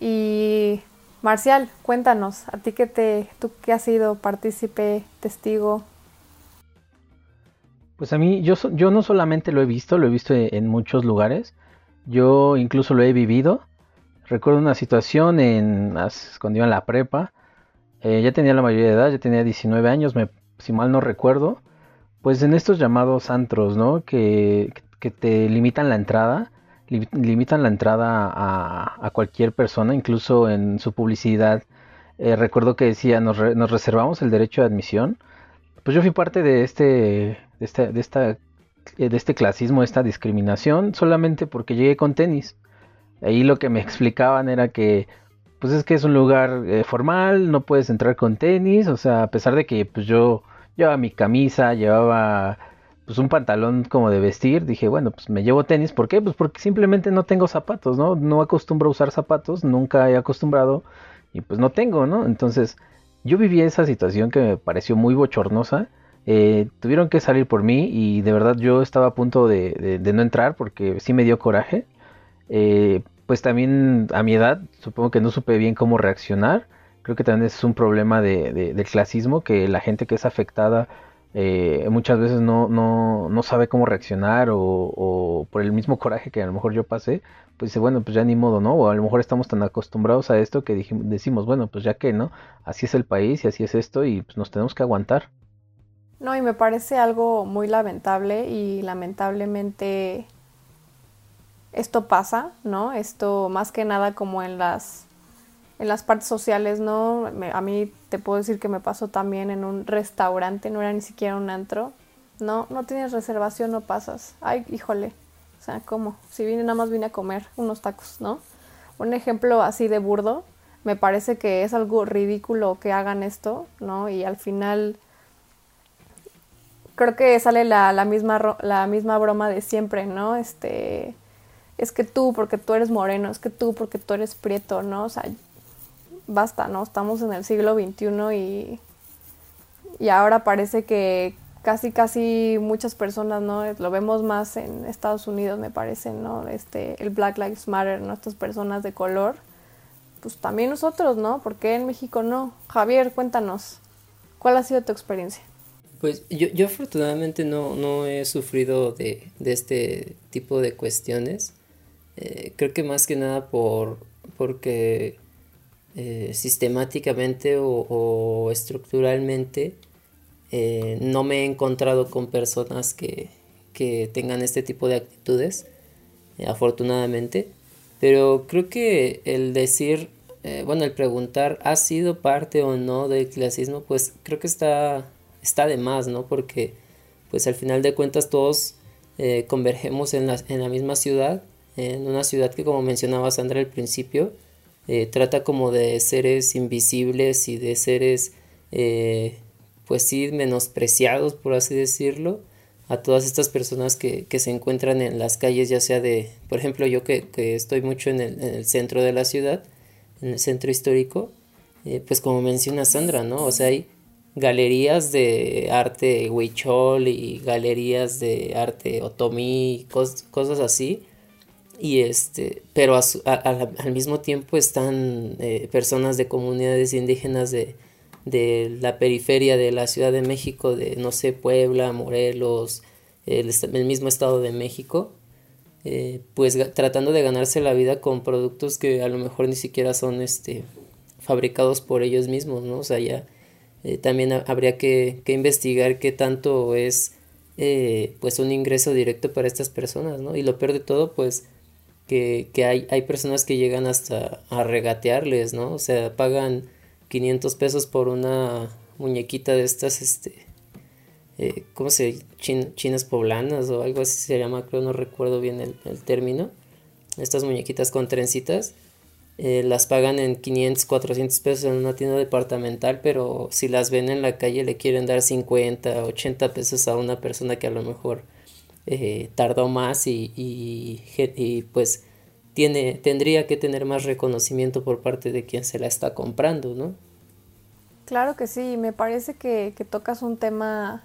Y 0.00 0.80
Marcial, 1.22 1.70
cuéntanos, 1.82 2.46
a 2.48 2.58
ti 2.58 2.72
que 2.72 2.86
te, 2.86 3.28
tú 3.38 3.50
que 3.62 3.72
has 3.72 3.82
sido 3.82 4.16
partícipe, 4.16 5.04
testigo. 5.20 5.82
Pues 7.96 8.12
a 8.12 8.18
mí, 8.18 8.42
yo, 8.42 8.54
yo 8.72 8.90
no 8.90 9.02
solamente 9.02 9.52
lo 9.52 9.62
he 9.62 9.66
visto, 9.66 9.96
lo 9.96 10.06
he 10.06 10.10
visto 10.10 10.34
en 10.34 10.68
muchos 10.68 11.04
lugares, 11.04 11.54
yo 12.06 12.58
incluso 12.58 12.92
lo 12.92 13.02
he 13.02 13.12
vivido. 13.12 13.62
Recuerdo 14.26 14.58
una 14.58 14.74
situación 14.74 15.40
en, 15.40 15.92
iba 15.92 16.64
en 16.64 16.70
la 16.70 16.84
prepa, 16.84 17.32
eh, 18.02 18.20
ya 18.22 18.32
tenía 18.32 18.52
la 18.52 18.60
mayoría 18.60 18.88
de 18.88 18.92
edad, 18.92 19.10
ya 19.10 19.18
tenía 19.18 19.44
19 19.44 19.88
años, 19.88 20.14
si 20.58 20.72
mal 20.72 20.90
no 20.92 21.00
recuerdo, 21.00 21.60
pues 22.22 22.42
en 22.42 22.54
estos 22.54 22.78
llamados 22.78 23.30
antros, 23.30 23.76
¿no? 23.76 24.02
Que, 24.04 24.72
que 25.00 25.10
te 25.10 25.48
limitan 25.48 25.88
la 25.88 25.96
entrada, 25.96 26.50
limitan 26.88 27.62
la 27.62 27.68
entrada 27.68 28.30
a, 28.32 29.06
a, 29.06 29.10
cualquier 29.10 29.52
persona, 29.52 29.94
incluso 29.94 30.48
en 30.48 30.78
su 30.78 30.92
publicidad. 30.92 31.62
Eh, 32.18 32.36
recuerdo 32.36 32.76
que 32.76 32.86
decía, 32.86 33.20
nos, 33.20 33.38
reservamos 33.38 34.22
el 34.22 34.30
derecho 34.30 34.62
de 34.62 34.68
admisión. 34.68 35.18
Pues 35.82 35.94
yo 35.94 36.02
fui 36.02 36.12
parte 36.12 36.42
de 36.42 36.64
este, 36.64 36.84
de 36.84 37.38
este, 37.60 37.92
de 37.92 38.00
esta, 38.00 38.30
eh, 38.30 39.08
de 39.08 39.16
este 39.16 39.34
clasismo, 39.34 39.80
de 39.80 39.86
esta 39.86 40.02
discriminación, 40.02 40.94
solamente 40.94 41.46
porque 41.46 41.74
llegué 41.74 41.96
con 41.96 42.14
tenis. 42.14 42.56
Ahí 43.22 43.42
lo 43.44 43.58
que 43.58 43.68
me 43.68 43.80
explicaban 43.82 44.48
era 44.48 44.68
que 44.68 45.08
pues 45.64 45.72
es 45.72 45.82
que 45.82 45.94
es 45.94 46.04
un 46.04 46.12
lugar 46.12 46.64
eh, 46.66 46.84
formal, 46.84 47.50
no 47.50 47.62
puedes 47.62 47.88
entrar 47.88 48.16
con 48.16 48.36
tenis, 48.36 48.86
o 48.86 48.98
sea, 48.98 49.22
a 49.22 49.28
pesar 49.28 49.54
de 49.54 49.64
que 49.64 49.86
pues 49.86 50.04
yo 50.06 50.42
llevaba 50.76 50.98
mi 50.98 51.10
camisa, 51.10 51.72
llevaba 51.72 52.58
pues 53.06 53.16
un 53.16 53.30
pantalón 53.30 53.84
como 53.84 54.10
de 54.10 54.20
vestir, 54.20 54.66
dije, 54.66 54.88
bueno, 54.88 55.10
pues 55.10 55.30
me 55.30 55.42
llevo 55.42 55.64
tenis, 55.64 55.90
¿por 55.92 56.06
qué? 56.06 56.20
Pues 56.20 56.36
porque 56.36 56.60
simplemente 56.60 57.10
no 57.10 57.22
tengo 57.22 57.48
zapatos, 57.48 57.96
¿no? 57.96 58.14
No 58.14 58.42
acostumbro 58.42 58.88
a 58.88 58.90
usar 58.90 59.10
zapatos, 59.10 59.64
nunca 59.64 60.10
he 60.10 60.18
acostumbrado 60.18 60.84
y 61.32 61.40
pues 61.40 61.58
no 61.58 61.70
tengo, 61.70 62.06
¿no? 62.06 62.26
Entonces, 62.26 62.76
yo 63.22 63.38
viví 63.38 63.62
esa 63.62 63.86
situación 63.86 64.30
que 64.30 64.40
me 64.40 64.56
pareció 64.58 64.96
muy 64.96 65.14
bochornosa. 65.14 65.88
Eh, 66.26 66.68
tuvieron 66.80 67.08
que 67.08 67.20
salir 67.20 67.46
por 67.46 67.62
mí 67.62 67.88
y 67.90 68.20
de 68.20 68.34
verdad 68.34 68.56
yo 68.58 68.82
estaba 68.82 69.06
a 69.06 69.14
punto 69.14 69.48
de, 69.48 69.98
de, 69.98 70.12
no 70.12 70.20
entrar 70.20 70.56
porque 70.56 71.00
sí 71.00 71.14
me 71.14 71.24
dio 71.24 71.38
coraje. 71.38 71.86
Eh, 72.50 73.02
pues 73.26 73.42
también 73.42 74.08
a 74.12 74.22
mi 74.22 74.34
edad 74.34 74.60
supongo 74.80 75.10
que 75.10 75.20
no 75.20 75.30
supe 75.30 75.58
bien 75.58 75.74
cómo 75.74 75.98
reaccionar. 75.98 76.66
Creo 77.02 77.16
que 77.16 77.24
también 77.24 77.46
es 77.46 77.64
un 77.64 77.74
problema 77.74 78.22
de, 78.22 78.52
del 78.52 78.86
clasismo, 78.86 79.42
que 79.42 79.68
la 79.68 79.80
gente 79.80 80.06
que 80.06 80.14
es 80.14 80.24
afectada 80.24 80.88
eh, 81.34 81.88
muchas 81.90 82.20
veces 82.20 82.40
no, 82.40 82.68
no, 82.68 83.28
no, 83.28 83.42
sabe 83.42 83.66
cómo 83.66 83.86
reaccionar 83.86 84.50
o, 84.52 85.48
por 85.50 85.62
el 85.62 85.72
mismo 85.72 85.98
coraje 85.98 86.30
que 86.30 86.42
a 86.42 86.46
lo 86.46 86.52
mejor 86.52 86.72
yo 86.72 86.84
pasé, 86.84 87.22
pues 87.56 87.72
dice, 87.72 87.80
bueno, 87.80 88.02
pues 88.02 88.14
ya 88.14 88.24
ni 88.24 88.36
modo, 88.36 88.60
¿no? 88.60 88.74
O 88.74 88.88
a 88.88 88.94
lo 88.94 89.02
mejor 89.02 89.20
estamos 89.20 89.48
tan 89.48 89.62
acostumbrados 89.64 90.30
a 90.30 90.38
esto 90.38 90.62
que 90.62 90.86
decimos, 90.90 91.44
bueno, 91.44 91.66
pues 91.66 91.82
ya 91.82 91.94
que, 91.94 92.12
¿no? 92.12 92.30
Así 92.64 92.86
es 92.86 92.94
el 92.94 93.04
país 93.04 93.44
y 93.44 93.48
así 93.48 93.64
es 93.64 93.74
esto 93.74 94.04
y 94.04 94.22
pues 94.22 94.36
nos 94.36 94.50
tenemos 94.52 94.74
que 94.74 94.84
aguantar. 94.84 95.30
No, 96.20 96.36
y 96.36 96.40
me 96.40 96.54
parece 96.54 96.98
algo 96.98 97.44
muy 97.44 97.66
lamentable 97.66 98.48
y 98.48 98.82
lamentablemente 98.82 100.26
esto 101.74 102.06
pasa, 102.06 102.52
¿no? 102.62 102.92
Esto 102.92 103.48
más 103.48 103.72
que 103.72 103.84
nada 103.84 104.14
como 104.14 104.42
en 104.42 104.58
las 104.58 105.06
en 105.78 105.88
las 105.88 106.02
partes 106.04 106.28
sociales, 106.28 106.78
¿no? 106.78 107.28
a 107.52 107.60
mí 107.60 107.92
te 108.08 108.20
puedo 108.20 108.38
decir 108.38 108.60
que 108.60 108.68
me 108.68 108.78
pasó 108.78 109.08
también 109.08 109.50
en 109.50 109.64
un 109.64 109.86
restaurante, 109.86 110.70
no 110.70 110.80
era 110.80 110.92
ni 110.92 111.00
siquiera 111.00 111.36
un 111.36 111.50
antro. 111.50 111.92
No, 112.38 112.66
no 112.70 112.84
tienes 112.84 113.12
reservación, 113.12 113.72
no 113.72 113.80
pasas. 113.80 114.34
Ay, 114.40 114.64
híjole. 114.70 115.12
O 115.60 115.64
sea, 115.64 115.80
¿cómo? 115.84 116.16
Si 116.30 116.44
vine, 116.44 116.62
nada 116.62 116.74
más 116.74 116.90
vine 116.90 117.06
a 117.06 117.10
comer 117.10 117.46
unos 117.56 117.80
tacos, 117.80 118.20
¿no? 118.20 118.38
Un 118.98 119.14
ejemplo 119.14 119.62
así 119.62 119.88
de 119.88 119.98
burdo, 119.98 120.44
me 120.84 120.96
parece 120.96 121.38
que 121.38 121.64
es 121.64 121.74
algo 121.74 122.04
ridículo 122.04 122.78
que 122.80 122.92
hagan 122.92 123.22
esto, 123.22 123.66
¿no? 123.80 124.08
Y 124.08 124.24
al 124.24 124.36
final 124.36 124.96
creo 126.94 127.16
que 127.16 127.38
sale 127.40 127.64
la, 127.64 127.92
la, 127.92 128.04
misma, 128.04 128.58
la 128.60 128.86
misma 128.86 129.18
broma 129.18 129.48
de 129.48 129.60
siempre, 129.60 130.06
¿no? 130.06 130.36
Este, 130.36 131.14
es 131.78 131.92
que 131.92 132.04
tú 132.04 132.32
porque 132.32 132.58
tú 132.58 132.74
eres 132.74 132.90
moreno, 132.90 133.30
es 133.30 133.38
que 133.38 133.50
tú 133.50 133.74
porque 133.74 133.98
tú 133.98 134.14
eres 134.14 134.34
prieto, 134.34 134.82
¿no? 134.82 135.04
O 135.04 135.08
sea, 135.08 135.24
basta, 136.26 136.68
¿no? 136.68 136.82
Estamos 136.82 137.22
en 137.22 137.32
el 137.32 137.44
siglo 137.44 137.74
XXI 137.74 138.06
y, 138.34 138.80
y 139.98 140.08
ahora 140.08 140.44
parece 140.44 140.84
que 140.84 141.34
casi, 141.62 141.90
casi 141.92 142.58
muchas 142.60 142.94
personas, 142.94 143.42
¿no? 143.42 143.64
Lo 143.78 143.90
vemos 143.90 144.22
más 144.22 144.56
en 144.56 144.84
Estados 144.84 145.26
Unidos, 145.26 145.58
me 145.58 145.70
parece, 145.70 146.10
¿no? 146.10 146.46
Este, 146.46 147.02
el 147.02 147.10
Black 147.10 147.38
Lives 147.38 147.66
Matter, 147.66 148.00
¿no? 148.00 148.12
Estas 148.12 148.34
personas 148.34 148.82
de 148.82 148.92
color. 148.92 149.34
Pues 150.20 150.36
también 150.36 150.70
nosotros, 150.70 151.16
¿no? 151.16 151.42
¿Por 151.42 151.56
qué 151.56 151.74
en 151.74 151.86
México 151.86 152.22
no? 152.22 152.54
Javier, 152.68 153.12
cuéntanos, 153.12 153.78
¿cuál 154.38 154.56
ha 154.56 154.62
sido 154.62 154.82
tu 154.82 154.92
experiencia? 154.92 155.42
Pues 156.00 156.22
yo, 156.28 156.48
yo 156.48 156.66
afortunadamente 156.66 157.44
no, 157.44 157.74
no 157.74 158.06
he 158.06 158.24
sufrido 158.24 158.92
de, 158.92 159.30
de 159.38 159.52
este 159.52 160.16
tipo 160.30 160.60
de 160.60 160.74
cuestiones. 160.76 161.54
Eh, 162.16 162.52
creo 162.56 162.72
que 162.72 162.82
más 162.82 163.06
que 163.06 163.16
nada 163.16 163.46
por 163.50 163.98
porque 164.36 165.16
eh, 165.96 166.30
sistemáticamente 166.34 167.56
o, 167.58 168.50
estructuralmente 168.50 169.74
eh, 170.52 170.98
no 171.00 171.24
me 171.24 171.42
he 171.42 171.44
encontrado 171.44 172.10
con 172.10 172.28
personas 172.28 172.94
que, 172.94 173.28
que 173.72 174.08
tengan 174.12 174.42
este 174.42 174.62
tipo 174.62 174.88
de 174.88 174.96
actitudes, 174.96 175.66
afortunadamente. 176.46 177.48
Pero 178.00 178.46
creo 178.48 178.68
que 178.68 179.20
el 179.24 179.52
decir, 179.54 180.08
bueno, 180.66 180.84
el 180.84 180.92
preguntar, 180.92 181.58
¿ha 181.62 181.76
sido 181.76 182.20
parte 182.20 182.62
o 182.62 182.76
no 182.76 183.08
del 183.08 183.28
clasismo? 183.28 183.80
Pues 183.80 184.12
creo 184.24 184.38
que 184.38 184.46
está, 184.46 185.08
está 185.42 185.66
de 185.66 185.78
más, 185.78 186.06
¿no? 186.06 186.26
Porque 186.26 186.74
pues 187.30 187.46
al 187.46 187.54
final 187.54 187.82
de 187.82 187.94
cuentas 187.94 188.30
todos 188.30 188.74
convergemos 189.48 190.12
en 190.14 190.26
la, 190.26 190.42
en 190.48 190.60
la 190.60 190.68
misma 190.68 190.96
ciudad 190.96 191.42
en 191.76 192.06
una 192.06 192.24
ciudad 192.24 192.54
que 192.54 192.64
como 192.64 192.82
mencionaba 192.82 193.30
Sandra 193.30 193.60
al 193.60 193.66
principio, 193.66 194.32
eh, 194.86 195.06
trata 195.06 195.44
como 195.44 195.70
de 195.70 195.98
seres 196.00 196.54
invisibles 196.54 197.48
y 197.48 197.56
de 197.56 197.74
seres, 197.74 198.32
eh, 198.70 199.36
pues 199.86 200.02
sí, 200.02 200.30
menospreciados, 200.32 201.34
por 201.34 201.54
así 201.54 201.74
decirlo, 201.74 202.40
a 202.88 202.98
todas 202.98 203.24
estas 203.24 203.48
personas 203.48 203.96
que, 203.96 204.26
se 204.38 204.50
encuentran 204.50 205.00
en 205.00 205.18
las 205.18 205.38
calles, 205.38 205.70
ya 205.70 205.80
sea 205.80 206.00
de, 206.00 206.30
por 206.48 206.58
ejemplo, 206.58 206.86
yo 206.86 207.02
que, 207.02 207.24
estoy 207.54 207.80
mucho 207.80 208.10
en 208.10 208.20
el, 208.20 208.66
centro 208.66 209.02
de 209.02 209.12
la 209.12 209.24
ciudad, 209.24 209.62
en 210.20 210.30
el 210.30 210.38
centro 210.38 210.70
histórico, 210.70 211.30
eh, 211.86 212.02
pues 212.06 212.20
como 212.20 212.42
menciona 212.42 212.84
Sandra, 212.84 213.24
¿no? 213.24 213.44
O 213.44 213.52
sea, 213.52 213.68
hay 213.68 213.86
galerías 214.36 215.12
de 215.12 215.68
arte 215.70 216.28
huichol 216.30 217.08
y 217.08 217.40
galerías 217.44 218.20
de 218.20 218.52
arte 218.54 219.02
otomí, 219.02 219.86
cosas 219.90 220.60
así, 220.60 221.02
y 221.78 222.00
este 222.00 222.62
pero 222.72 222.98
al 223.24 223.92
mismo 223.92 224.20
tiempo 224.20 224.56
están 224.56 225.36
eh, 225.40 225.68
personas 225.70 226.16
de 226.16 226.28
comunidades 226.28 226.94
indígenas 226.94 227.50
de, 227.50 227.74
de, 228.24 228.76
la 228.80 228.98
periferia 228.98 229.56
de 229.56 229.72
la 229.72 229.86
Ciudad 229.86 230.12
de 230.12 230.22
México 230.22 230.76
de 230.76 230.96
no 230.96 231.12
sé 231.12 231.32
Puebla 231.32 231.92
Morelos 231.92 232.82
el, 233.26 233.52
mismo 233.84 234.08
Estado 234.08 234.40
de 234.40 234.52
México 234.52 235.12
eh, 235.84 236.20
pues 236.34 236.58
tratando 236.74 237.12
de 237.12 237.22
ganarse 237.22 237.60
la 237.60 237.74
vida 237.74 238.00
con 238.00 238.22
productos 238.22 238.78
que 238.78 239.02
a 239.02 239.08
lo 239.08 239.18
mejor 239.18 239.48
ni 239.48 239.56
siquiera 239.56 239.94
son 239.94 240.22
este 240.22 240.62
fabricados 241.20 241.80
por 241.80 242.02
ellos 242.02 242.28
mismos 242.28 242.62
no 242.62 242.78
o 242.78 242.84
sea 242.84 242.98
ya 242.98 243.26
eh, 243.82 243.98
también 243.98 244.32
habría 244.32 244.78
que, 244.78 245.20
que, 245.24 245.32
investigar 245.32 245.98
qué 245.98 246.12
tanto 246.12 246.74
es 246.74 247.12
pues 248.20 248.40
un 248.40 248.50
ingreso 248.50 248.92
directo 248.92 249.32
para 249.32 249.46
estas 249.46 249.68
personas 249.68 250.20
no 250.20 250.34
y 250.34 250.42
lo 250.42 250.58
peor 250.58 250.72
de 250.72 250.80
todo 250.80 251.12
pues 251.12 251.44
que, 252.06 252.50
que 252.52 252.64
hay, 252.64 252.86
hay 252.90 253.02
personas 253.02 253.44
que 253.44 253.56
llegan 253.56 253.86
hasta 253.86 254.40
a 254.50 254.64
regatearles, 254.64 255.54
¿no? 255.54 255.72
O 255.72 255.78
sea, 255.78 256.16
pagan 256.16 256.64
500 257.08 257.54
pesos 257.54 257.86
por 257.86 258.08
una 258.08 258.70
muñequita 258.98 259.52
de 259.52 259.64
estas, 259.64 260.02
este, 260.02 260.34
eh, 261.38 261.64
¿cómo 261.74 261.90
se 261.90 262.18
chinas 262.38 263.04
poblanas 263.04 263.70
o 263.70 263.82
algo 263.82 264.02
así 264.02 264.18
se 264.18 264.38
llama, 264.38 264.66
creo, 264.66 264.82
no 264.82 264.92
recuerdo 264.92 265.40
bien 265.40 265.60
el, 265.60 266.02
término. 266.02 266.50
Estas 267.16 267.44
muñequitas 267.44 267.90
con 267.90 268.08
trencitas. 268.08 268.74
Eh, 269.36 269.62
las 269.64 269.86
pagan 269.86 270.20
en 270.20 270.36
500, 270.36 270.86
400 270.86 271.40
pesos 271.40 271.64
en 271.64 271.72
una 271.72 271.96
tienda 271.96 272.16
departamental, 272.16 273.00
pero 273.02 273.48
si 273.50 273.66
las 273.66 273.90
ven 273.90 274.08
en 274.08 274.22
la 274.22 274.38
calle 274.38 274.62
le 274.62 274.76
quieren 274.76 275.06
dar 275.06 275.22
50, 275.22 276.04
80 276.04 276.54
pesos 276.54 276.86
a 276.86 276.96
una 276.96 277.20
persona 277.20 277.56
que 277.56 277.66
a 277.66 277.70
lo 277.70 277.82
mejor 277.82 278.22
eh, 278.86 279.30
tardó 279.34 279.68
más 279.68 280.06
y, 280.06 280.32
y, 280.36 281.62
pues 281.72 282.04
tiene, 282.52 282.94
tendría 282.94 283.46
que 283.46 283.56
tener 283.56 283.84
más 283.84 284.04
reconocimiento 284.04 284.84
por 284.84 285.00
parte 285.00 285.32
de 285.32 285.46
quien 285.46 285.64
se 285.64 285.78
la 285.78 285.86
está 285.86 286.14
comprando, 286.14 286.74
¿no? 286.74 286.94
Claro 288.04 288.36
que 288.36 288.46
sí, 288.46 288.76
me 288.76 288.92
parece 288.92 289.34
que, 289.34 289.72
que 289.76 289.84
tocas 289.84 290.22
un 290.22 290.36
tema 290.36 291.02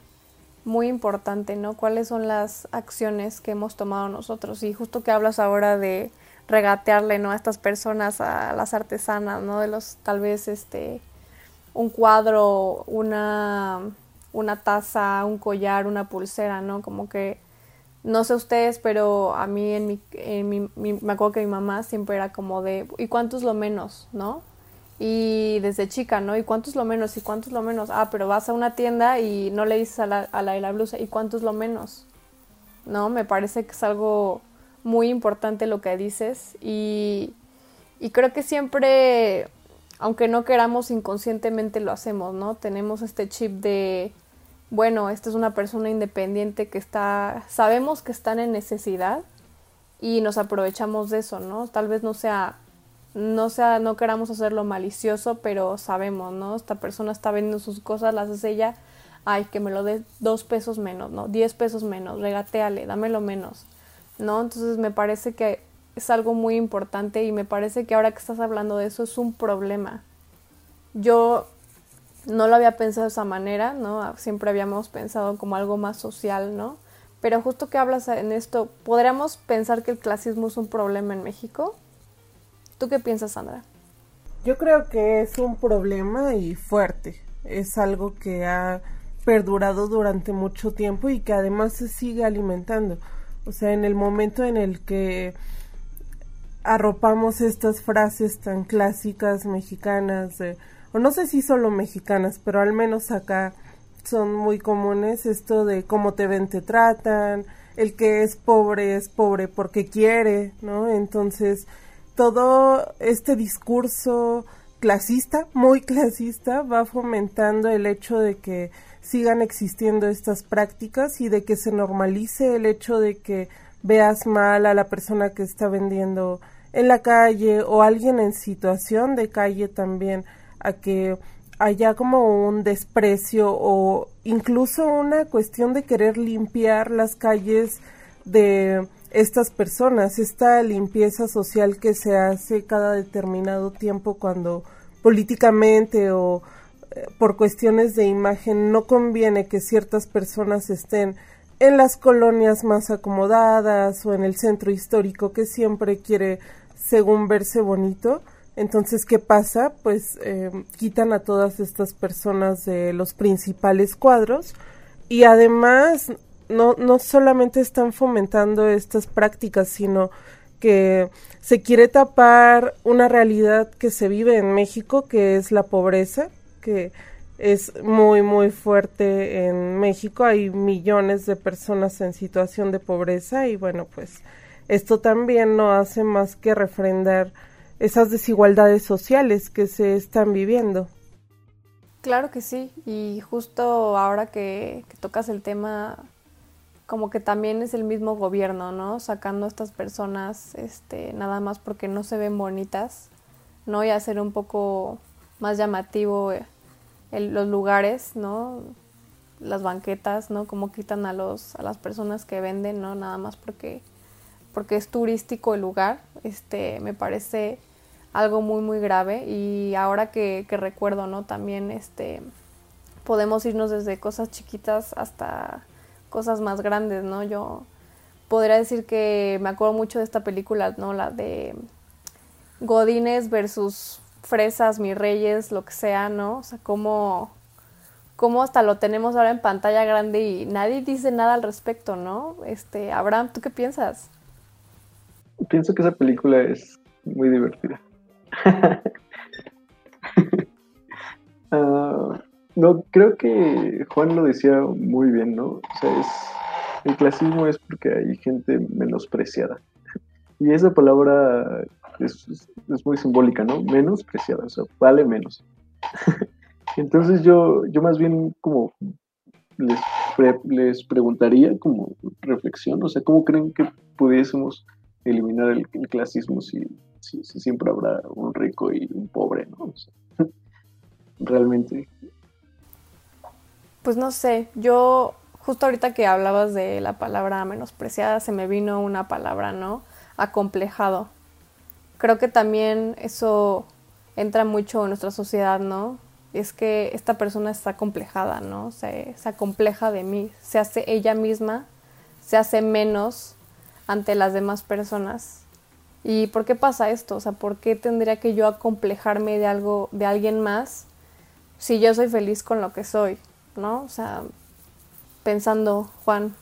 muy 0.66 0.88
importante, 0.88 1.56
¿no? 1.56 1.76
¿Cuáles 1.76 2.10
son 2.10 2.28
las 2.28 2.68
acciones 2.72 3.40
que 3.40 3.52
hemos 3.52 3.76
tomado 3.76 4.10
nosotros? 4.10 4.62
Y 4.64 4.74
justo 4.74 5.02
que 5.02 5.12
hablas 5.12 5.40
ahora 5.40 5.78
de 5.78 6.12
regatearle, 6.48 7.20
¿no? 7.20 7.32
A 7.32 7.36
estas 7.36 7.58
personas, 7.58 8.20
a 8.22 8.54
las 8.54 8.74
artesanas, 8.74 9.42
¿no? 9.42 9.60
De 9.60 9.68
los, 9.68 9.98
tal 10.04 10.20
vez, 10.20 10.48
este, 10.48 11.00
un 11.74 11.90
cuadro, 11.90 12.84
una, 12.88 13.82
una 14.34 14.62
taza, 14.64 15.24
un 15.26 15.38
collar, 15.38 15.88
una 15.88 16.10
pulsera, 16.10 16.62
¿no? 16.62 16.82
Como 16.82 17.08
que 17.08 17.38
no 18.10 18.24
sé 18.24 18.34
ustedes, 18.34 18.80
pero 18.80 19.36
a 19.36 19.46
mí 19.46 19.72
en 19.72 19.86
mi, 19.86 20.00
en 20.14 20.50
mi, 20.50 20.94
me 20.94 21.14
acuerdo 21.14 21.32
que 21.32 21.42
mi 21.42 21.46
mamá 21.46 21.84
siempre 21.84 22.16
era 22.16 22.32
como 22.32 22.64
de, 22.64 22.88
¿y 22.98 23.08
cuánto 23.08 23.38
es 23.38 23.44
lo 23.44 23.54
menos? 23.54 24.08
¿No? 24.14 24.42
Y 24.98 25.60
desde 25.60 25.88
chica, 25.88 26.20
¿no? 26.20 26.36
¿Y 26.36 26.44
cuánto 26.44 26.72
es 26.72 26.76
lo 26.76 26.86
menos? 26.86 27.16
¿Y 27.18 27.22
cuánto 27.22 27.50
es 27.50 27.54
lo 27.54 27.62
menos? 27.62 27.92
Ah, 27.92 28.10
pero 28.10 28.28
vas 28.28 28.50
a 28.50 28.54
una 28.54 28.76
tienda 28.76 29.20
y 29.20 29.52
no 29.52 29.64
le 29.66 29.78
dices 29.78 30.00
a 30.00 30.08
la, 30.08 30.22
a 30.32 30.42
la 30.42 30.54
de 30.54 30.62
la 30.62 30.72
blusa, 30.72 30.98
¿y 30.98 31.06
cuánto 31.06 31.38
es 31.38 31.44
lo 31.44 31.54
menos? 31.54 32.08
¿No? 32.86 33.10
Me 33.10 33.26
parece 33.26 33.66
que 33.66 33.72
es 33.74 33.84
algo 33.84 34.42
muy 34.84 35.10
importante 35.10 35.68
lo 35.68 35.80
que 35.80 35.96
dices 35.96 36.58
y, 36.62 37.34
y 38.00 38.10
creo 38.10 38.34
que 38.34 38.42
siempre, 38.42 39.50
aunque 40.00 40.28
no 40.28 40.46
queramos 40.46 40.90
inconscientemente 40.90 41.80
lo 41.80 41.92
hacemos, 41.92 42.34
¿no? 42.34 42.56
Tenemos 42.56 43.04
este 43.04 43.30
chip 43.30 43.52
de 43.62 44.14
bueno, 44.72 45.10
esta 45.10 45.30
es 45.30 45.36
una 45.36 45.54
persona 45.54 45.90
independiente 45.90 46.70
que 46.70 46.78
está, 46.78 47.44
sabemos 47.48 48.02
que 48.02 48.12
están 48.12 48.40
en 48.40 48.52
necesidad 48.52 49.22
y 50.00 50.22
nos 50.22 50.38
aprovechamos 50.38 51.10
de 51.10 51.20
eso, 51.20 51.40
¿no? 51.40 51.68
Tal 51.68 51.88
vez 51.88 52.04
no 52.04 52.14
sea, 52.14 52.58
no 53.14 53.50
sea, 53.50 53.80
no 53.80 53.96
queramos 53.98 54.30
hacerlo 54.30 54.64
malicioso, 54.64 55.36
pero 55.36 55.78
sabemos, 55.78 56.34
¿no? 56.34 56.56
Esta 56.56 56.76
persona 56.76 57.12
está 57.12 57.32
vendiendo 57.32 57.60
sus 57.60 57.80
cosas, 57.80 58.14
las 58.14 58.30
hace 58.30 58.50
ella, 58.50 58.76
ay, 59.26 59.46
que 59.46 59.60
me 59.60 59.72
lo 59.72 59.84
dé 59.84 60.04
dos 60.20 60.44
pesos 60.44 60.78
menos, 60.78 61.10
¿no? 61.10 61.28
Diez 61.28 61.56
pesos 61.56 61.84
menos, 61.84 62.20
regateale, 62.20 62.86
dámelo 62.86 63.22
menos, 63.22 63.66
¿no? 64.20 64.40
Entonces 64.40 64.78
me 64.78 64.92
parece 64.92 65.34
que 65.34 65.62
es 65.96 66.10
algo 66.12 66.36
muy 66.36 66.56
importante 66.56 67.24
y 67.24 67.32
me 67.32 67.44
parece 67.44 67.86
que 67.86 67.96
ahora 67.96 68.12
que 68.12 68.20
estás 68.20 68.40
hablando 68.40 68.78
de 68.78 68.86
eso 68.86 69.02
es 69.04 69.18
un 69.18 69.34
problema. 69.34 70.04
Yo 70.94 71.48
no 72.30 72.48
lo 72.48 72.56
había 72.56 72.78
pensado 72.78 73.06
de 73.06 73.10
esa 73.10 73.26
manera, 73.26 73.74
¿no? 73.74 74.16
Siempre 74.18 74.50
habíamos 74.50 74.90
pensado 74.90 75.38
como 75.38 75.56
algo 75.56 75.78
más 75.78 75.98
social, 75.98 76.56
¿no? 76.56 76.78
Pero 77.22 77.42
justo 77.42 77.70
que 77.70 77.78
hablas 77.78 78.08
en 78.08 78.32
esto, 78.32 78.70
¿podríamos 78.84 79.38
pensar 79.38 79.84
que 79.84 79.92
el 79.92 80.00
clasismo 80.00 80.48
es 80.48 80.58
un 80.58 80.68
problema 80.68 81.14
en 81.14 81.24
México? 81.24 81.76
¿Tú 82.78 82.88
qué 82.88 83.00
piensas, 83.00 83.34
Sandra? 83.34 83.64
Yo 84.46 84.58
creo 84.58 84.88
que 84.88 85.22
es 85.22 85.38
un 85.38 85.58
problema 85.58 86.34
y 86.36 86.56
fuerte. 86.56 87.22
Es 87.44 87.78
algo 87.78 88.16
que 88.16 88.46
ha 88.46 88.82
perdurado 89.26 89.88
durante 89.88 90.32
mucho 90.32 90.72
tiempo 90.72 91.10
y 91.10 91.20
que 91.20 91.34
además 91.34 91.74
se 91.74 91.90
sigue 91.90 92.24
alimentando. 92.24 92.98
O 93.46 93.52
sea, 93.52 93.74
en 93.74 93.84
el 93.84 93.96
momento 93.96 94.46
en 94.46 94.56
el 94.56 94.80
que 94.80 95.34
arropamos 96.64 97.42
estas 97.42 97.82
frases 97.82 98.40
tan 98.40 98.64
clásicas 98.64 99.46
mexicanas 99.46 100.38
de 100.38 100.58
o 100.92 101.00
no 101.00 101.12
sé 101.12 101.28
si 101.28 101.42
solo 101.42 101.72
mexicanas, 101.72 102.40
pero 102.44 102.62
al 102.62 102.74
menos 102.74 103.12
acá 103.12 103.54
son 104.04 104.34
muy 104.34 104.60
comunes 104.60 105.26
esto 105.26 105.66
de 105.66 105.84
cómo 105.84 106.14
te 106.14 106.28
ven, 106.28 106.48
te 106.48 106.62
tratan, 106.62 107.46
el 107.76 107.96
que 107.96 108.24
es 108.24 108.36
pobre 108.36 108.96
es 108.96 109.10
pobre 109.10 109.48
porque 109.48 109.86
quiere, 109.86 110.54
¿no? 110.62 110.90
Entonces, 110.90 111.68
todo 112.16 112.94
este 113.00 113.36
discurso 113.36 114.46
clasista, 114.80 115.48
muy 115.54 115.82
clasista, 115.90 116.62
va 116.62 116.86
fomentando 116.86 117.70
el 117.70 117.86
hecho 117.86 118.20
de 118.20 118.36
que 118.36 118.72
sigan 119.02 119.42
existiendo 119.42 120.08
estas 120.08 120.44
prácticas 120.44 121.22
y 121.22 121.30
de 121.30 121.44
que 121.44 121.56
se 121.56 121.72
normalice 121.72 122.56
el 122.56 122.66
hecho 122.66 123.00
de 123.00 123.18
que 123.18 123.48
veas 123.82 124.28
mal 124.28 124.66
a 124.66 124.74
la 124.74 124.86
persona 124.86 125.30
que 125.30 125.44
está 125.44 125.68
vendiendo 125.68 126.42
en 126.74 126.88
la 126.88 127.00
calle 127.00 127.62
o 127.62 127.82
alguien 127.82 128.20
en 128.20 128.34
situación 128.34 129.16
de 129.16 129.30
calle 129.30 129.68
también, 129.68 130.26
a 130.60 130.74
que 130.74 131.18
haya 131.60 131.94
como 131.94 132.48
un 132.48 132.64
desprecio 132.64 133.52
o 133.52 134.08
incluso 134.24 134.88
una 134.88 135.26
cuestión 135.26 135.74
de 135.74 135.84
querer 135.84 136.18
limpiar 136.18 136.90
las 136.90 137.16
calles 137.16 137.80
de 138.26 138.88
estas 139.12 139.50
personas, 139.50 140.20
esta 140.20 140.62
limpieza 140.64 141.28
social 141.28 141.78
que 141.78 141.94
se 141.94 142.16
hace 142.16 142.64
cada 142.64 142.94
determinado 142.94 143.72
tiempo 143.72 144.16
cuando 144.16 144.64
políticamente 145.02 146.12
o 146.12 146.44
eh, 146.92 147.08
por 147.18 147.36
cuestiones 147.36 147.96
de 147.96 148.06
imagen 148.06 148.72
no 148.72 148.86
conviene 148.86 149.48
que 149.48 149.60
ciertas 149.60 150.08
personas 150.08 150.70
estén 150.70 151.16
en 151.60 151.78
las 151.78 151.98
colonias 151.98 152.64
más 152.64 152.90
acomodadas 152.90 154.06
o 154.06 154.14
en 154.14 154.24
el 154.24 154.38
centro 154.38 154.72
histórico 154.72 155.34
que 155.34 155.46
siempre 155.46 155.98
quiere 155.98 156.40
según 156.78 157.28
verse 157.28 157.62
bonito. 157.62 158.22
Entonces, 158.60 159.06
¿qué 159.06 159.20
pasa? 159.20 159.72
Pues 159.84 160.20
eh, 160.22 160.52
quitan 160.76 161.14
a 161.14 161.20
todas 161.20 161.62
estas 161.62 161.94
personas 161.94 162.66
de 162.66 162.92
los 162.92 163.14
principales 163.14 163.96
cuadros 163.96 164.54
y 165.08 165.24
además 165.24 166.12
no, 166.50 166.76
no 166.78 167.00
solamente 167.00 167.62
están 167.62 167.94
fomentando 167.94 168.68
estas 168.68 169.08
prácticas, 169.08 169.70
sino 169.70 170.12
que 170.60 171.10
se 171.40 171.62
quiere 171.62 171.88
tapar 171.88 172.74
una 172.84 173.08
realidad 173.08 173.72
que 173.72 173.92
se 173.92 174.10
vive 174.10 174.36
en 174.36 174.54
México, 174.54 175.08
que 175.08 175.38
es 175.38 175.54
la 175.54 175.64
pobreza, 175.64 176.28
que 176.60 176.92
es 177.38 177.72
muy, 177.82 178.24
muy 178.24 178.52
fuerte 178.52 179.46
en 179.46 179.80
México. 179.80 180.26
Hay 180.26 180.50
millones 180.50 181.26
de 181.26 181.38
personas 181.38 182.02
en 182.02 182.12
situación 182.12 182.74
de 182.74 182.80
pobreza 182.80 183.48
y 183.48 183.56
bueno, 183.56 183.88
pues 183.96 184.20
esto 184.68 185.00
también 185.00 185.56
no 185.56 185.72
hace 185.72 186.04
más 186.04 186.36
que 186.36 186.54
refrendar 186.54 187.32
esas 187.80 188.12
desigualdades 188.12 188.84
sociales 188.84 189.50
que 189.50 189.68
se 189.68 189.96
están 189.96 190.34
viviendo. 190.34 190.88
Claro 192.02 192.30
que 192.32 192.42
sí, 192.42 192.72
y 192.86 193.22
justo 193.22 193.98
ahora 193.98 194.28
que, 194.28 194.86
tocas 195.00 195.30
el 195.30 195.42
tema 195.42 195.98
como 196.86 197.10
que 197.10 197.20
también 197.20 197.62
es 197.62 197.74
el 197.74 197.84
mismo 197.84 198.16
gobierno, 198.16 198.72
¿no? 198.72 199.00
Sacando 199.00 199.46
a 199.46 199.50
estas 199.50 199.72
personas, 199.72 200.56
este, 200.56 201.14
nada 201.14 201.40
más 201.40 201.60
porque 201.60 201.88
no 201.88 202.04
se 202.04 202.18
ven 202.18 202.38
bonitas, 202.38 203.10
¿no? 203.66 203.84
Y 203.84 203.90
hacer 203.90 204.20
un 204.20 204.32
poco 204.32 204.98
más 205.40 205.58
llamativo 205.58 206.32
eh, 206.32 206.46
los 207.12 207.48
lugares, 207.48 208.16
¿no? 208.16 208.62
Las 209.40 209.62
banquetas, 209.62 210.32
¿no? 210.32 210.46
Como 210.46 210.72
quitan 210.72 211.06
a 211.06 211.14
los, 211.14 211.56
a 211.58 211.62
las 211.62 211.78
personas 211.78 212.26
que 212.26 212.42
venden, 212.42 212.82
¿no? 212.82 212.96
Nada 212.96 213.18
más 213.20 213.36
porque, 213.36 213.82
porque 214.54 214.76
es 214.76 214.88
turístico 214.88 215.54
el 215.54 215.62
lugar, 215.62 216.02
este, 216.24 216.80
me 216.80 216.94
parece 216.96 217.60
algo 218.14 218.42
muy, 218.42 218.62
muy 218.62 218.80
grave. 218.80 219.26
Y 219.26 219.76
ahora 219.76 220.12
que, 220.12 220.46
recuerdo, 220.50 221.08
¿no? 221.08 221.24
También, 221.24 221.72
este, 221.72 222.22
podemos 223.04 223.46
irnos 223.46 223.72
desde 223.72 224.00
cosas 224.00 224.32
chiquitas 224.32 224.94
hasta 224.98 225.64
cosas 226.10 226.42
más 226.42 226.62
grandes, 226.62 227.04
¿no? 227.04 227.24
Yo 227.24 227.64
podría 228.28 228.58
decir 228.58 228.86
que 228.86 229.40
me 229.42 229.50
acuerdo 229.50 229.74
mucho 229.74 230.00
de 230.00 230.06
esta 230.06 230.24
película, 230.24 230.76
¿no? 230.78 230.94
La 230.94 231.12
de 231.12 231.56
Godines 232.62 233.30
versus 233.30 234.02
Fresas, 234.24 234.80
Mis 234.80 234.98
Reyes, 234.98 235.52
lo 235.52 235.66
que 235.66 235.72
sea, 235.72 236.10
¿no? 236.10 236.40
O 236.40 236.44
sea, 236.44 236.60
cómo, 236.62 237.32
cómo 238.16 238.44
hasta 238.44 238.64
lo 238.64 238.78
tenemos 238.78 239.16
ahora 239.16 239.32
en 239.32 239.40
pantalla 239.40 239.84
grande 239.86 240.22
y 240.22 240.46
nadie 240.46 240.82
dice 240.82 241.12
nada 241.12 241.36
al 241.36 241.44
respecto, 241.44 241.96
¿no? 241.96 242.36
Este, 242.46 242.92
Abraham, 242.92 243.30
¿tú 243.34 243.42
qué 243.42 243.50
piensas? 243.50 244.10
Pienso 245.50 245.74
que 245.74 245.84
esa 245.84 245.92
película 245.92 246.42
es 246.42 246.80
muy 247.06 247.30
divertida. 247.30 247.80
Uh, 251.52 252.14
no, 252.56 252.84
creo 252.92 253.16
que 253.16 253.86
Juan 253.90 254.16
lo 254.16 254.24
decía 254.24 254.62
muy 254.62 255.12
bien, 255.12 255.36
¿no? 255.36 255.46
O 255.46 255.62
sea, 255.80 256.00
es, 256.00 256.08
el 256.86 256.96
clasismo 256.96 257.48
es 257.48 257.58
porque 257.60 257.94
hay 257.94 258.16
gente 258.18 258.60
menospreciada. 258.74 259.60
Y 260.40 260.52
esa 260.52 260.74
palabra 260.74 261.66
es, 262.00 262.28
muy 262.86 262.98
simbólica, 262.98 263.44
¿no? 263.44 263.62
Menospreciada, 263.64 264.46
o 264.46 264.50
sea, 264.50 264.64
vale 264.80 265.06
menos. 265.06 265.44
Entonces 266.78 267.24
yo, 267.24 267.66
yo 267.68 267.82
más 267.82 267.98
bien 267.98 268.34
como 268.42 268.74
les, 269.58 269.80
les 270.46 270.84
preguntaría 270.86 271.58
como 271.60 271.96
reflexión, 272.22 272.82
o 272.84 272.88
sea, 272.88 273.02
¿cómo 273.02 273.26
creen 273.26 273.52
que 273.52 273.70
pudiésemos 273.98 274.66
eliminar 275.04 275.52
el, 275.52 275.68
clasismo 275.90 276.42
si, 276.42 276.62
si, 277.00 277.24
siempre 277.24 277.72
habrá 277.72 278.02
un 278.10 278.34
rico 278.34 278.72
y 278.72 278.88
un 278.94 279.08
pobre, 279.08 279.48
¿no? 279.48 279.74
realmente 281.20 281.88
pues 283.82 283.98
no 283.98 284.12
sé, 284.12 284.50
yo 284.56 285.16
justo 285.40 285.66
ahorita 285.66 285.94
que 285.94 286.06
hablabas 286.06 286.54
de 286.54 286.82
la 286.82 287.00
palabra 287.00 287.44
menospreciada, 287.46 288.20
se 288.20 288.32
me 288.32 288.48
vino 288.48 288.82
una 288.82 289.08
palabra, 289.08 289.52
¿no? 289.52 289.82
Acomplejado. 290.18 291.08
Creo 291.98 292.18
que 292.18 292.28
también 292.28 292.96
eso 293.00 293.66
entra 294.16 294.46
mucho 294.46 294.84
en 294.84 294.90
nuestra 294.90 295.12
sociedad, 295.12 295.60
¿no? 295.60 295.98
Es 296.34 296.54
que 296.54 296.92
esta 296.94 297.18
persona 297.18 297.50
está 297.52 297.72
acomplejada, 297.72 298.42
¿no? 298.42 298.72
Se, 298.72 299.16
se 299.18 299.30
acompleja 299.30 299.92
de 299.92 300.04
mí, 300.04 300.32
se 300.42 300.60
hace 300.60 300.84
ella 300.88 301.16
misma, 301.16 301.66
se 302.22 302.38
hace 302.38 302.62
menos 302.62 303.36
ante 303.88 304.14
las 304.14 304.34
demás 304.34 304.62
personas. 304.62 305.46
¿Y 306.10 306.28
por 306.28 306.44
qué 306.44 306.56
pasa 306.56 306.90
esto? 306.90 307.18
O 307.18 307.20
sea, 307.20 307.34
¿por 307.34 307.58
qué 307.58 307.76
tendría 307.76 308.20
que 308.20 308.34
yo 308.34 308.48
acomplejarme 308.48 309.38
de 309.38 309.46
algo, 309.46 309.90
de 309.92 310.06
alguien 310.06 310.40
más, 310.40 310.88
si 311.60 311.80
yo 311.80 311.94
soy 311.94 312.10
feliz 312.10 312.42
con 312.42 312.62
lo 312.62 312.74
que 312.74 312.84
soy? 312.84 313.18
¿no? 313.56 313.84
O 313.84 313.90
sea, 313.90 314.24
pensando, 315.24 315.84
Juan. 316.06 316.34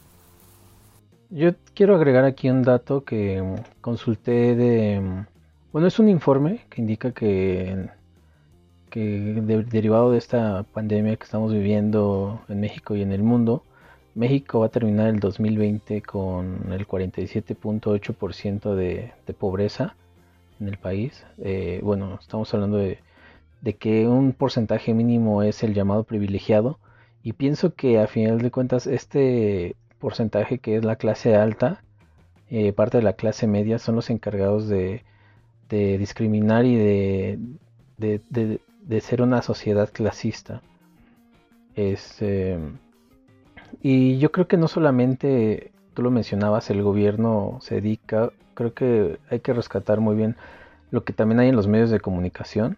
Yo 1.29 1.51
quiero 1.73 1.95
agregar 1.95 2.23
aquí 2.23 2.49
un 2.49 2.63
dato 2.63 3.03
que 3.03 3.43
consulté 3.81 4.55
de... 4.55 5.25
Bueno, 5.73 5.87
es 5.87 5.99
un 5.99 6.07
informe 6.07 6.61
que 6.69 6.81
indica 6.81 7.11
que, 7.11 7.89
que 8.89 9.01
derivado 9.69 10.11
de 10.11 10.17
esta 10.17 10.63
pandemia 10.63 11.17
que 11.17 11.25
estamos 11.25 11.51
viviendo 11.51 12.39
en 12.47 12.61
México 12.61 12.95
y 12.95 13.01
en 13.01 13.11
el 13.11 13.21
mundo, 13.21 13.63
México 14.17 14.61
va 14.61 14.65
a 14.65 14.69
terminar 14.69 15.09
el 15.09 15.19
2020 15.19 16.01
con 16.01 16.71
el 16.73 16.87
47.8% 16.87 18.73
de, 18.73 19.13
de 19.27 19.33
pobreza 19.33 19.95
en 20.59 20.67
el 20.69 20.77
país. 20.77 21.23
Eh, 21.37 21.81
bueno, 21.83 22.17
estamos 22.19 22.51
hablando 22.51 22.77
de, 22.77 22.97
de, 23.61 23.73
que 23.75 24.07
un 24.07 24.33
porcentaje 24.33 24.95
mínimo 24.95 25.43
es 25.43 25.61
el 25.61 25.75
llamado 25.75 26.03
privilegiado 26.03 26.79
y 27.21 27.33
pienso 27.33 27.75
que 27.75 27.99
a 27.99 28.07
final 28.07 28.39
de 28.39 28.49
cuentas 28.49 28.87
este 28.87 29.75
porcentaje 29.99 30.57
que 30.57 30.77
es 30.77 30.83
la 30.83 30.95
clase 30.95 31.35
alta, 31.35 31.83
eh, 32.49 32.73
parte 32.73 32.97
de 32.97 33.03
la 33.03 33.13
clase 33.13 33.45
media, 33.45 33.77
son 33.77 33.95
los 33.95 34.09
encargados 34.09 34.67
de, 34.67 35.03
discriminar 35.69 36.65
y 36.65 36.75
de, 36.75 37.39
de, 37.99 39.01
ser 39.01 39.21
una 39.21 39.43
sociedad 39.43 39.91
clasista. 39.93 40.63
Este, 41.75 42.57
y 43.81 44.17
yo 44.19 44.31
creo 44.31 44.47
que 44.47 44.57
no 44.57 44.67
solamente, 44.67 45.71
tú 45.93 46.01
lo 46.01 46.11
mencionabas, 46.11 46.69
el 46.69 46.81
gobierno 46.83 47.59
se 47.61 47.75
dedica, 47.75 48.31
creo 48.53 48.73
que 48.73 49.19
hay 49.29 49.39
que 49.39 49.53
rescatar 49.53 49.99
muy 49.99 50.15
bien 50.15 50.35
lo 50.91 51.03
que 51.03 51.13
también 51.13 51.39
hay 51.39 51.49
en 51.49 51.55
los 51.55 51.67
medios 51.67 51.89
de 51.89 51.99
comunicación 51.99 52.77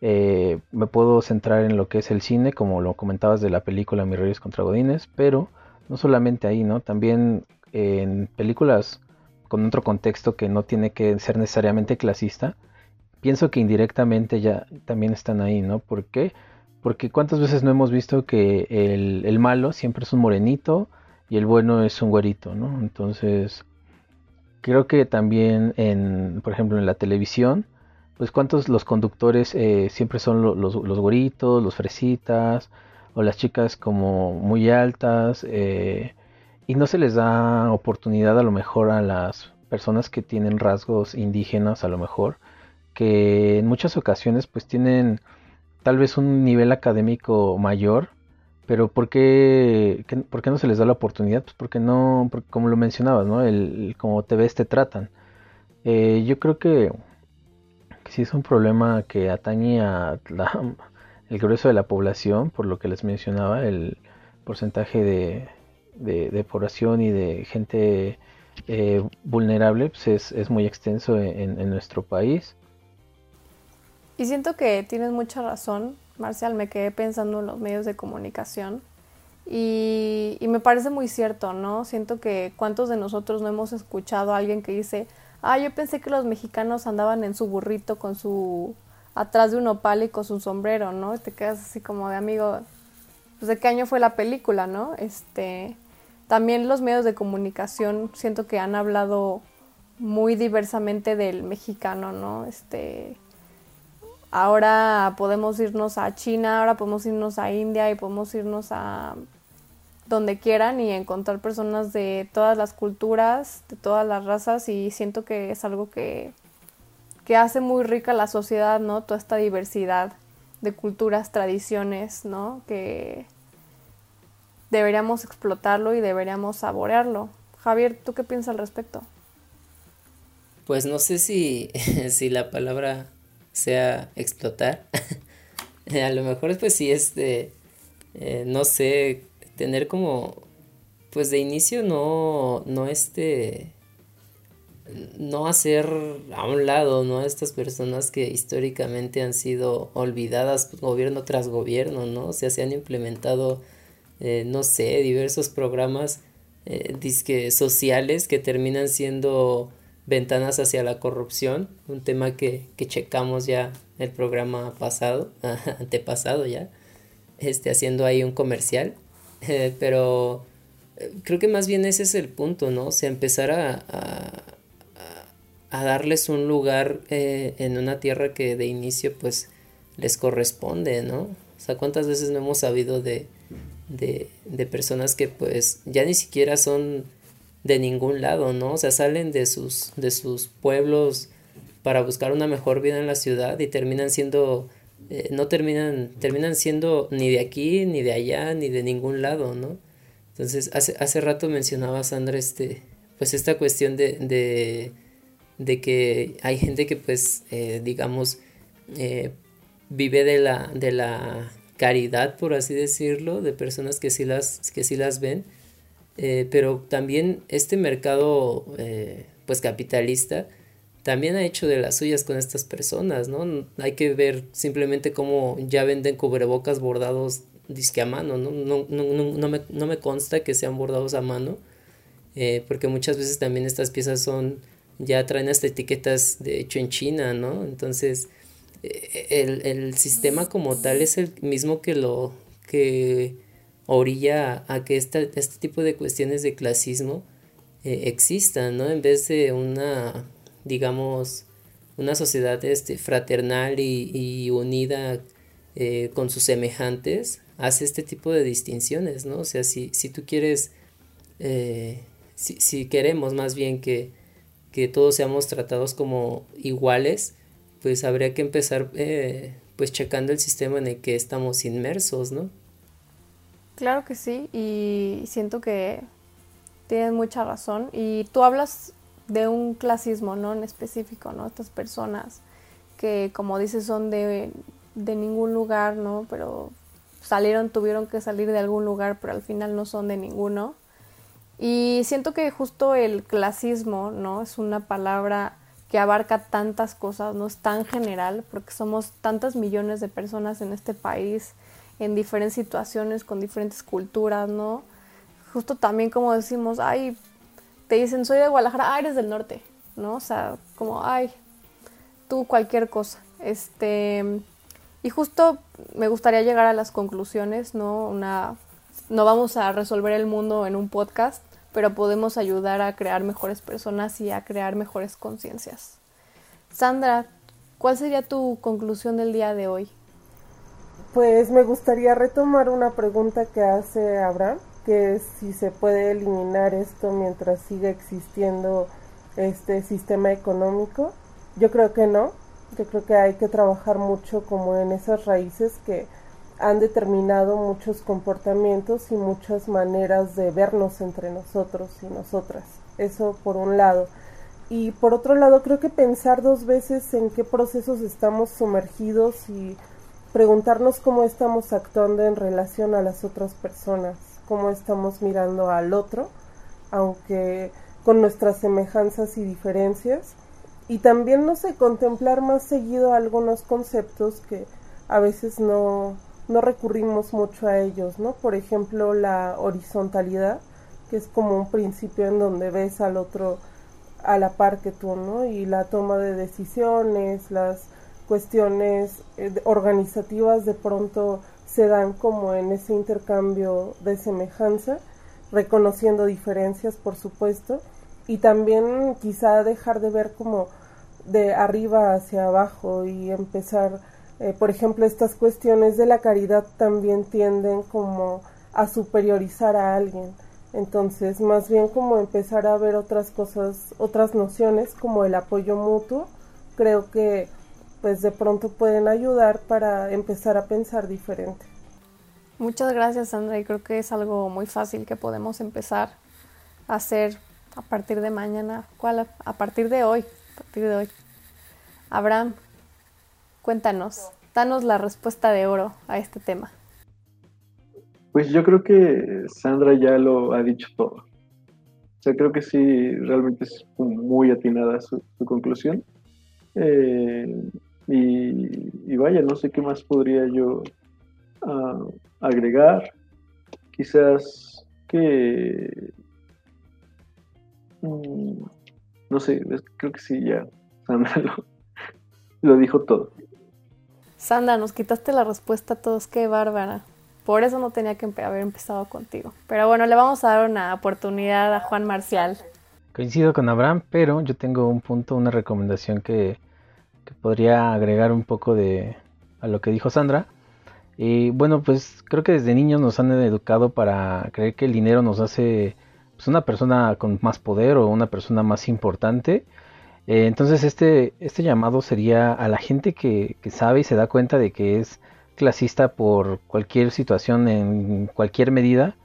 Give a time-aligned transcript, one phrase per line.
[0.00, 3.60] eh, me puedo centrar en lo que es el cine, como lo comentabas de la
[3.60, 5.48] película Mis Reyes contra Godines, pero
[5.88, 6.80] no solamente ahí, ¿no?
[6.80, 9.00] También en películas
[9.48, 12.56] con otro contexto que no tiene que ser necesariamente clasista,
[13.20, 15.80] pienso que indirectamente ya también están ahí, ¿no?
[15.80, 16.32] ¿Por qué?
[16.88, 20.88] Porque cuántas veces no hemos visto que el, el malo siempre es un morenito
[21.28, 22.80] y el bueno es un güerito, ¿no?
[22.80, 23.66] Entonces,
[24.62, 27.66] creo que también en, por ejemplo, en la televisión,
[28.16, 32.70] pues cuántos los conductores eh, siempre son los, los goritos, los fresitas,
[33.12, 36.14] o las chicas como muy altas, eh,
[36.66, 41.14] y no se les da oportunidad a lo mejor a las personas que tienen rasgos
[41.14, 42.38] indígenas, a lo mejor,
[42.94, 45.20] que en muchas ocasiones pues tienen
[45.82, 48.08] tal vez un nivel académico mayor,
[48.66, 51.42] pero ¿por qué, ¿por qué no se les da la oportunidad?
[51.42, 53.42] Pues porque no, como lo mencionabas, ¿no?
[53.42, 55.08] El, como te ves te tratan.
[55.84, 56.92] Eh, yo creo que,
[58.04, 60.20] que sí es un problema que atañe a
[61.30, 63.96] el grueso de la población, por lo que les mencionaba, el
[64.44, 65.48] porcentaje de,
[65.94, 68.18] de, población y de gente
[68.66, 72.54] eh, vulnerable pues es, es, muy extenso en, en nuestro país.
[74.18, 78.82] Y siento que tienes mucha razón, Marcial, me quedé pensando en los medios de comunicación
[79.46, 81.84] y, me parece muy cierto, ¿no?
[81.84, 85.06] Siento que cuántos de nosotros no hemos escuchado a alguien que dice,
[85.40, 88.74] ah, yo pensé que los mexicanos andaban en su burrito con su,
[89.14, 91.14] atrás de un opal y con su sombrero, ¿no?
[91.14, 92.58] Y te quedas así como de amigo,
[93.38, 94.94] pues de qué año fue la película, ¿no?
[94.98, 95.76] Este,
[96.26, 99.42] también los medios de comunicación siento que han hablado
[100.00, 102.46] muy diversamente del mexicano, ¿no?
[102.46, 103.16] Este,
[104.30, 109.16] ahora podemos irnos a China, ahora podemos irnos a India y podemos irnos a
[110.06, 115.24] donde quieran y encontrar personas de todas las culturas, de todas las razas y siento
[115.24, 116.32] que es algo que,
[117.24, 119.02] que hace muy rica la sociedad, ¿no?
[119.02, 120.14] Toda esta diversidad
[120.62, 122.62] de culturas, tradiciones, ¿no?
[122.66, 123.26] Que
[124.70, 127.28] deberíamos explotarlo y deberíamos saborearlo.
[127.58, 129.02] Javier, ¿tú qué piensas al respecto?
[130.66, 131.70] Pues no sé si,
[132.10, 133.06] si la palabra
[133.58, 134.86] sea explotar.
[135.90, 137.52] a lo mejor pues sí este,
[138.14, 139.22] eh, no sé,
[139.56, 140.42] tener como,
[141.10, 143.72] pues de inicio no, no este,
[145.18, 145.86] no hacer
[146.34, 147.22] a un lado, ¿no?
[147.22, 152.26] Estas personas que históricamente han sido olvidadas gobierno tras gobierno, ¿no?
[152.28, 153.60] O sea, se han implementado,
[154.20, 156.20] eh, no sé, diversos programas
[156.66, 159.70] eh, disque sociales que terminan siendo
[160.08, 165.30] ventanas hacia la corrupción, un tema que, que checamos ya el programa pasado,
[165.78, 166.70] antepasado ya,
[167.38, 168.94] este, haciendo ahí un comercial,
[169.42, 170.46] eh, pero
[170.96, 172.86] eh, creo que más bien ese es el punto, ¿no?
[172.86, 173.84] O sea, empezar a,
[175.70, 179.50] a, darles un lugar eh, en una tierra que de inicio pues
[179.98, 181.20] les corresponde, ¿no?
[181.20, 183.26] O sea, ¿cuántas veces no hemos sabido de,
[183.88, 187.04] de, de personas que pues ya ni siquiera son
[187.64, 188.72] de ningún lado, ¿no?
[188.72, 191.28] O sea, salen de sus, de sus pueblos
[191.82, 194.68] para buscar una mejor vida en la ciudad y terminan siendo,
[195.10, 199.54] eh, no terminan, terminan siendo ni de aquí, ni de allá, ni de ningún lado,
[199.54, 199.78] ¿no?
[200.32, 202.82] Entonces, hace, hace rato mencionaba Sandra, este,
[203.18, 204.92] pues esta cuestión de, de,
[205.58, 208.38] de que hay gente que, pues, eh, digamos,
[208.96, 209.32] eh,
[209.90, 214.84] vive de la, de la caridad, por así decirlo, de personas que sí las, que
[214.84, 215.44] sí las ven,
[216.20, 220.48] eh, pero también este mercado eh, pues capitalista
[221.04, 223.66] también ha hecho de las suyas con estas personas, ¿no?
[223.78, 228.50] Hay que ver simplemente cómo ya venden cubrebocas bordados disque a mano, ¿no?
[228.50, 231.56] No, no, no, no, me, no me consta que sean bordados a mano,
[232.34, 234.58] eh, porque muchas veces también estas piezas son,
[234.98, 237.62] ya traen hasta etiquetas de hecho en China, ¿no?
[237.62, 238.28] Entonces,
[238.82, 242.32] el, el sistema como tal es el mismo que lo
[242.66, 243.47] que
[243.90, 245.26] orilla a que este
[245.58, 247.24] tipo de cuestiones de clasismo
[247.84, 248.90] eh, existan, ¿no?
[248.90, 250.28] En vez de una,
[250.64, 251.46] digamos,
[251.96, 255.22] una sociedad este, fraternal y, unida
[255.74, 259.38] eh, con sus semejantes, hace este tipo de distinciones, ¿no?
[259.38, 260.72] O sea, si, si tú quieres,
[261.38, 262.00] eh,
[262.34, 264.10] si, si, queremos más bien que,
[264.70, 267.36] que, todos seamos tratados como iguales,
[267.80, 268.92] pues habría que empezar,
[269.76, 272.50] pues, checando el sistema en el que estamos inmersos, ¿no?
[273.78, 276.02] Claro que sí, y siento que
[276.88, 277.90] tienes mucha razón.
[277.92, 278.92] Y tú hablas
[279.28, 280.52] de un clasismo, ¿no?
[280.52, 281.46] En específico, ¿no?
[281.46, 282.40] Estas personas
[282.96, 284.50] que, como dices, son de,
[284.96, 286.26] de ningún lugar, ¿no?
[286.28, 286.70] Pero
[287.22, 290.74] salieron, tuvieron que salir de algún lugar, pero al final no son de ninguno.
[291.56, 294.42] Y siento que justo el clasismo, ¿no?
[294.42, 295.56] Es una palabra
[295.88, 300.72] que abarca tantas cosas, no es tan general, porque somos tantas millones de personas en
[300.72, 301.54] este país
[301.98, 304.82] en diferentes situaciones, con diferentes culturas, ¿no?
[305.52, 307.16] Justo también como decimos, ay,
[307.88, 309.62] te dicen, soy de Guadalajara, ah, eres del norte,
[309.96, 310.16] ¿no?
[310.16, 311.32] O sea, como, ay,
[312.28, 313.18] tú cualquier cosa.
[313.40, 314.42] Este,
[315.02, 315.58] y justo
[315.94, 318.08] me gustaría llegar a las conclusiones, ¿no?
[318.08, 318.56] Una,
[319.08, 323.62] no vamos a resolver el mundo en un podcast, pero podemos ayudar a crear mejores
[323.62, 325.98] personas y a crear mejores conciencias.
[326.72, 327.26] Sandra,
[327.78, 329.88] ¿cuál sería tu conclusión del día de hoy?
[331.18, 336.74] Pues me gustaría retomar una pregunta que hace Abraham, que es si se puede eliminar
[336.74, 338.86] esto mientras siga existiendo
[339.36, 341.10] este sistema económico.
[341.56, 342.30] Yo creo que no,
[342.78, 346.06] Yo creo que hay que trabajar mucho como en esas raíces que
[346.60, 352.62] han determinado muchos comportamientos y muchas maneras de vernos entre nosotros y nosotras.
[352.96, 354.06] Eso por un lado.
[354.70, 359.76] Y por otro lado, creo que pensar dos veces en qué procesos estamos sumergidos y
[360.32, 366.28] preguntarnos cómo estamos actuando en relación a las otras personas, cómo estamos mirando al otro,
[366.90, 367.72] aunque
[368.04, 370.34] con nuestras semejanzas y diferencias.
[370.88, 374.66] Y también, no sé, contemplar más seguido algunos conceptos que
[375.08, 376.16] a veces no,
[376.48, 378.32] no recurrimos mucho a ellos, ¿no?
[378.32, 380.60] Por ejemplo, la horizontalidad,
[381.10, 383.58] que es como un principio en donde ves al otro
[384.24, 385.44] a la par que tú, ¿no?
[385.44, 387.84] Y la toma de decisiones, las
[388.28, 394.98] cuestiones eh, organizativas de pronto se dan como en ese intercambio de semejanza,
[395.50, 397.80] reconociendo diferencias, por supuesto,
[398.26, 400.68] y también quizá dejar de ver como
[401.24, 404.00] de arriba hacia abajo y empezar
[404.40, 410.32] eh, por ejemplo, estas cuestiones de la caridad también tienden como a superiorizar a alguien.
[410.72, 416.26] Entonces, más bien como empezar a ver otras cosas, otras nociones como el apoyo mutuo,
[416.76, 417.48] creo que
[418.00, 421.66] pues de pronto pueden ayudar para empezar a pensar diferente.
[422.58, 426.10] Muchas gracias, Sandra, y creo que es algo muy fácil que podemos empezar
[426.88, 427.38] a hacer
[427.76, 429.26] a partir de mañana, ¿cuál?
[429.44, 431.08] A partir de hoy, a partir de hoy.
[432.10, 432.54] Abraham,
[433.68, 436.70] Cuéntanos, danos la respuesta de oro a este tema.
[438.32, 441.16] Pues yo creo que Sandra ya lo ha dicho todo.
[441.16, 446.02] O sea, creo que sí, realmente es muy atinada su, conclusión.
[446.76, 447.70] Eh,
[448.08, 450.82] y, vaya, no sé qué más podría yo
[451.62, 452.04] ah,
[452.40, 453.12] agregar.
[453.90, 456.12] Quizás que...
[458.00, 458.64] Mm,
[459.30, 459.62] no sé,
[459.98, 460.66] creo que sí, ya
[461.06, 461.56] Sandra
[462.62, 463.30] lo dijo todo.
[464.38, 467.02] Sandra, nos quitaste la respuesta a todos, qué bárbara.
[467.44, 469.52] Por eso no tenía que haber empezado contigo.
[469.66, 472.56] Pero bueno, le vamos a dar una oportunidad a Juan Marcial.
[473.14, 476.58] Coincido con Abraham, pero yo tengo un punto, una recomendación que,
[477.34, 479.16] podría agregar un poco de
[479.60, 480.46] a lo que dijo Sandra.
[481.16, 485.22] Y bueno, pues creo que desde niños nos han educado para creer que el dinero
[485.22, 485.96] nos hace
[486.36, 489.64] pues, una persona con más poder o una persona más importante.
[490.28, 494.58] Eh, entonces este, este llamado sería a la gente que, sabe y se da cuenta
[494.58, 495.20] de que es
[495.56, 499.16] clasista por cualquier situación en cualquier medida,